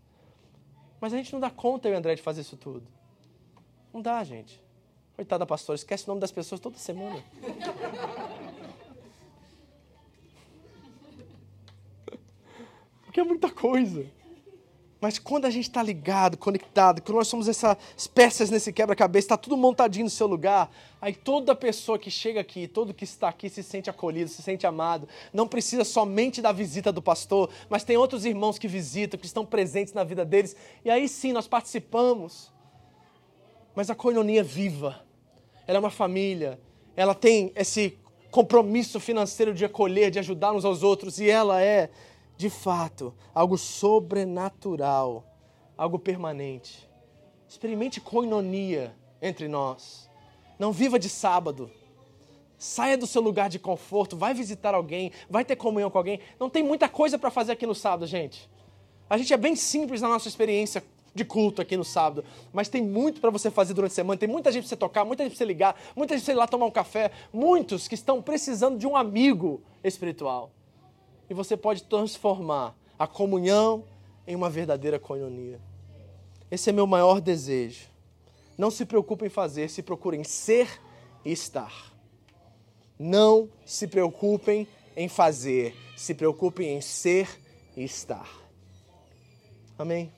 [1.02, 2.88] Mas a gente não dá conta, eu e André, de fazer isso tudo.
[3.92, 4.62] Não dá, gente.
[5.16, 7.22] Coitada pastora, esquece o nome das pessoas toda semana.
[13.14, 14.08] Porque é muita coisa.
[15.00, 19.38] Mas quando a gente está ligado, conectado, quando nós somos essas peças nesse quebra-cabeça, está
[19.38, 23.50] tudo montadinho no seu lugar, aí toda pessoa que chega aqui, todo que está aqui
[23.50, 25.08] se sente acolhido, se sente amado.
[25.32, 29.46] Não precisa somente da visita do pastor, mas tem outros irmãos que visitam, que estão
[29.46, 30.56] presentes na vida deles.
[30.84, 32.52] E aí sim nós participamos.
[33.76, 35.06] Mas a coinonia é viva.
[35.68, 36.60] Ela é uma família.
[36.96, 37.96] Ela tem esse
[38.32, 41.20] compromisso financeiro de acolher, de ajudar uns aos outros.
[41.20, 41.92] E ela é
[42.38, 45.24] de fato, algo sobrenatural,
[45.78, 46.90] algo permanente.
[47.48, 50.10] Experimente coinonia entre nós.
[50.58, 51.70] Não viva de sábado.
[52.58, 56.20] Saia do seu lugar de conforto, vai visitar alguém, vai ter comunhão com alguém.
[56.40, 58.50] Não tem muita coisa para fazer aqui no sábado, gente.
[59.10, 62.82] A gente é bem simples na nossa experiência de culto aqui no sábado, mas tem
[62.82, 64.18] muito para você fazer durante a semana.
[64.18, 66.38] Tem muita gente para você tocar, muita gente para você ligar, muita gente para você
[66.38, 67.12] ir lá tomar um café.
[67.32, 70.52] Muitos que estão precisando de um amigo espiritual
[71.30, 73.84] e você pode transformar a comunhão
[74.28, 75.60] em uma verdadeira coinonia.
[76.50, 77.88] Esse é meu maior desejo.
[78.58, 80.80] Não se preocupe em fazer, se procurem em ser
[81.26, 81.92] e estar.
[83.00, 87.28] Não se preocupem em fazer, se preocupem em ser
[87.76, 88.30] e estar.
[89.78, 90.12] Amém?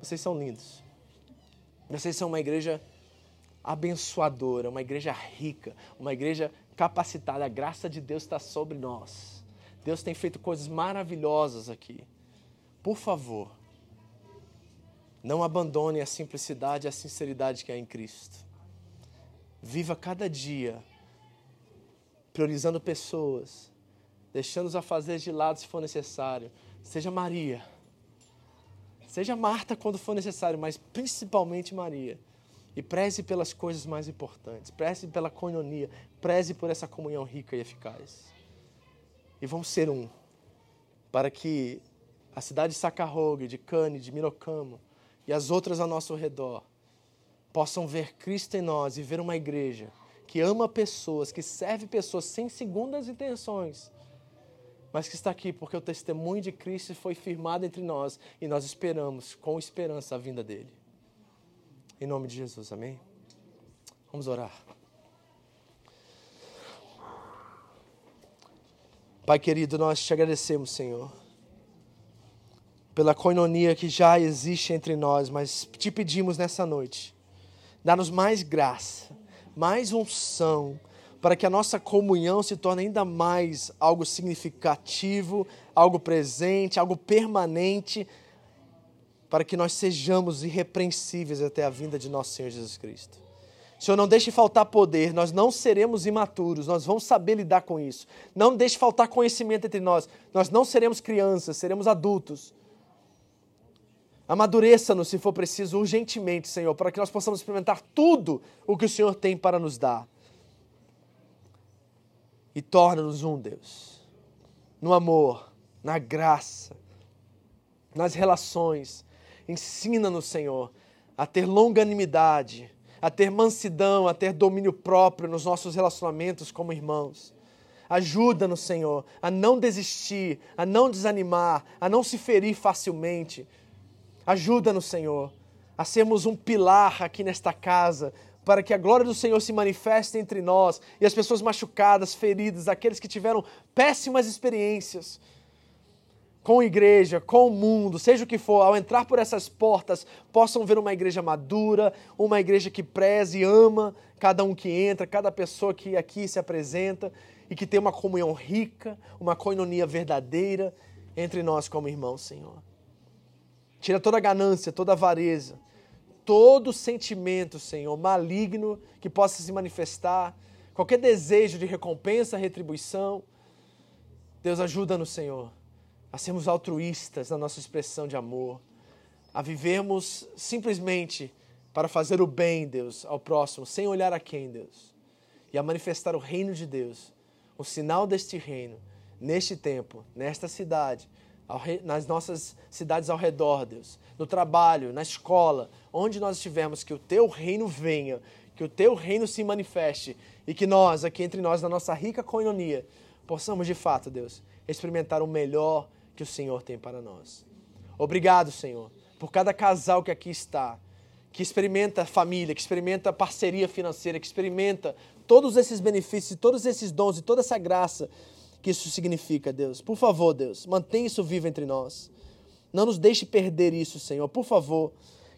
[0.00, 0.82] Vocês são lindos.
[1.90, 2.80] Vocês são uma igreja
[3.64, 7.44] abençoadora, uma igreja rica, uma igreja capacitada.
[7.44, 9.44] A graça de Deus está sobre nós.
[9.84, 12.04] Deus tem feito coisas maravilhosas aqui.
[12.84, 13.50] Por favor,
[15.20, 18.46] não abandone a simplicidade e a sinceridade que há em Cristo.
[19.60, 20.80] Viva cada dia
[22.32, 23.72] priorizando pessoas,
[24.32, 26.48] deixando os afazeres de lado se for necessário.
[26.84, 27.66] Seja Maria.
[29.08, 32.20] Seja Marta quando for necessário, mas principalmente Maria
[32.78, 37.60] e preze pelas coisas mais importantes, preze pela coinonia, preze por essa comunhão rica e
[37.60, 38.26] eficaz.
[39.42, 40.08] E vamos ser um,
[41.10, 41.82] para que
[42.36, 44.80] a cidade de Sacarrogue, de Cane, de Mirocamo
[45.26, 46.62] e as outras ao nosso redor
[47.52, 49.90] possam ver Cristo em nós e ver uma igreja
[50.24, 53.90] que ama pessoas, que serve pessoas sem segundas intenções,
[54.92, 58.64] mas que está aqui porque o testemunho de Cristo foi firmado entre nós e nós
[58.64, 60.78] esperamos com esperança a vinda dele.
[62.00, 62.96] Em nome de Jesus, amém?
[64.12, 64.52] Vamos orar.
[69.26, 71.12] Pai querido, nós te agradecemos, Senhor,
[72.94, 77.12] pela coinonia que já existe entre nós, mas te pedimos nessa noite,
[77.84, 79.12] dá-nos mais graça,
[79.56, 80.78] mais unção,
[81.20, 85.44] para que a nossa comunhão se torne ainda mais algo significativo,
[85.74, 88.06] algo presente, algo permanente
[89.28, 93.18] para que nós sejamos irrepreensíveis até a vinda de nosso Senhor Jesus Cristo.
[93.78, 98.06] Senhor, não deixe faltar poder, nós não seremos imaturos, nós vamos saber lidar com isso.
[98.34, 102.52] Não deixe faltar conhecimento entre nós, nós não seremos crianças, seremos adultos.
[104.26, 108.88] Amadureça-nos, se for preciso, urgentemente, Senhor, para que nós possamos experimentar tudo o que o
[108.88, 110.08] Senhor tem para nos dar.
[112.54, 114.00] E torna-nos um, Deus,
[114.82, 115.52] no amor,
[115.84, 116.76] na graça,
[117.94, 119.04] nas relações,
[119.48, 120.70] Ensina-nos, Senhor,
[121.16, 122.70] a ter longanimidade,
[123.00, 127.34] a ter mansidão, a ter domínio próprio nos nossos relacionamentos como irmãos.
[127.88, 133.48] Ajuda-nos, Senhor, a não desistir, a não desanimar, a não se ferir facilmente.
[134.26, 135.32] Ajuda-nos, Senhor,
[135.76, 138.12] a sermos um pilar aqui nesta casa,
[138.44, 142.68] para que a glória do Senhor se manifeste entre nós e as pessoas machucadas, feridas,
[142.68, 143.44] aqueles que tiveram
[143.74, 145.18] péssimas experiências,
[146.48, 150.64] com igreja, com o mundo, seja o que for, ao entrar por essas portas, possam
[150.64, 155.30] ver uma igreja madura, uma igreja que preze e ama cada um que entra, cada
[155.30, 157.12] pessoa que aqui se apresenta
[157.50, 160.74] e que tem uma comunhão rica, uma coinonia verdadeira
[161.14, 162.62] entre nós como irmãos, Senhor.
[163.78, 165.60] Tira toda a ganância, toda a avareza,
[166.24, 170.34] todo sentimento, Senhor, maligno que possa se manifestar,
[170.72, 173.22] qualquer desejo de recompensa, retribuição.
[174.42, 175.57] Deus ajuda-nos, Senhor
[176.12, 178.60] a sermos altruístas na nossa expressão de amor,
[179.32, 181.32] a vivermos simplesmente
[181.72, 184.94] para fazer o bem, Deus, ao próximo, sem olhar a quem, Deus,
[185.52, 187.12] e a manifestar o reino de Deus,
[187.56, 188.78] o sinal deste reino,
[189.20, 191.08] neste tempo, nesta cidade,
[191.84, 196.98] nas nossas cidades ao redor, Deus, no trabalho, na escola, onde nós estivermos, que o
[196.98, 198.20] teu reino venha,
[198.54, 202.22] que o teu reino se manifeste e que nós, aqui entre nós, na nossa rica
[202.22, 202.84] coinonia,
[203.26, 205.88] possamos de fato, Deus, experimentar o melhor
[206.18, 207.46] que o Senhor tem para nós.
[207.96, 208.90] Obrigado, Senhor,
[209.20, 210.76] por cada casal que aqui está,
[211.30, 214.96] que experimenta família, que experimenta parceria financeira, que experimenta
[215.28, 218.10] todos esses benefícios, todos esses dons e toda essa graça
[218.60, 219.80] que isso significa, Deus.
[219.80, 222.10] Por favor, Deus, mantenha isso vivo entre nós.
[222.72, 224.28] Não nos deixe perder isso, Senhor.
[224.28, 224.90] Por favor,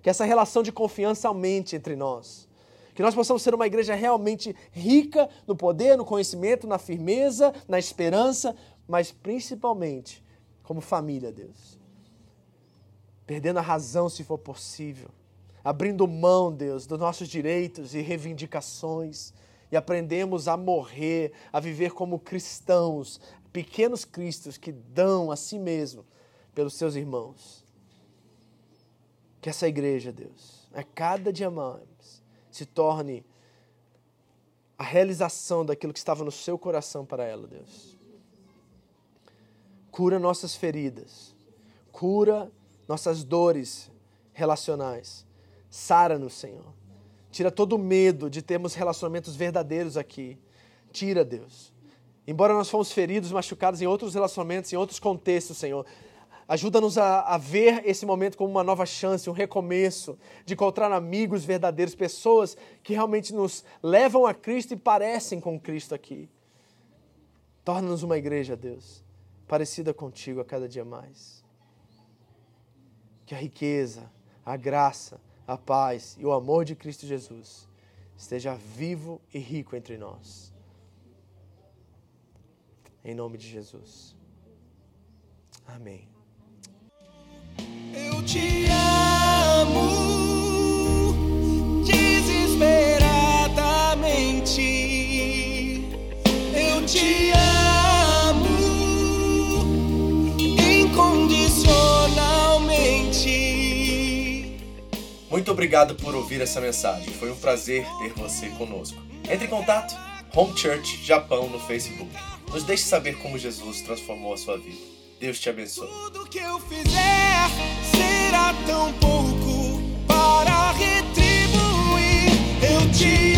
[0.02, 2.48] que essa relação de confiança aumente entre nós.
[2.94, 7.78] Que nós possamos ser uma igreja realmente rica no poder, no conhecimento, na firmeza, na
[7.78, 8.56] esperança,
[8.88, 10.24] mas principalmente
[10.70, 11.80] como família, Deus.
[13.26, 15.08] Perdendo a razão se for possível.
[15.64, 19.34] Abrindo mão, Deus, dos nossos direitos e reivindicações.
[19.72, 23.20] E aprendemos a morrer, a viver como cristãos,
[23.52, 26.06] pequenos cristos que dão a si mesmo
[26.54, 27.64] pelos seus irmãos.
[29.40, 33.26] Que essa igreja, Deus, a cada dia mais, se torne
[34.78, 37.98] a realização daquilo que estava no seu coração para ela, Deus.
[39.90, 41.34] Cura nossas feridas.
[41.92, 42.50] Cura
[42.88, 43.90] nossas dores
[44.32, 45.26] relacionais.
[45.68, 46.72] Sara-nos, Senhor.
[47.30, 50.38] Tira todo o medo de termos relacionamentos verdadeiros aqui.
[50.92, 51.72] Tira, Deus.
[52.26, 55.86] Embora nós fomos feridos, machucados em outros relacionamentos, em outros contextos, Senhor,
[56.46, 61.44] ajuda-nos a, a, ver esse momento como uma nova chance, um recomeço, de encontrar amigos
[61.44, 66.28] verdadeiros, pessoas que realmente nos levam a Cristo e parecem com Cristo aqui.
[67.64, 69.04] Torna-nos uma igreja, Deus,
[69.50, 71.44] parecida contigo a cada dia mais.
[73.26, 74.08] Que a riqueza,
[74.46, 77.68] a graça, a paz e o amor de Cristo Jesus
[78.16, 80.54] esteja vivo e rico entre nós.
[83.04, 84.14] Em nome de Jesus.
[85.66, 86.08] Amém.
[87.92, 88.69] Eu te
[105.40, 107.14] Muito obrigado por ouvir essa mensagem.
[107.14, 109.00] Foi um prazer ter você conosco.
[109.24, 109.96] Entre em contato
[110.36, 112.10] Home Church Japão no Facebook.
[112.52, 114.76] Nos deixe saber como Jesus transformou a sua vida.
[115.18, 115.88] Deus te abençoe.
[115.88, 117.48] Tudo que eu fizer
[117.90, 122.28] será tão pouco para retribuir.
[122.62, 123.32] Eu te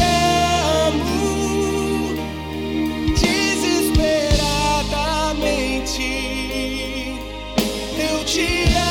[0.91, 2.17] amo
[3.15, 6.03] desesperadamente.
[7.97, 8.82] Eu te amo.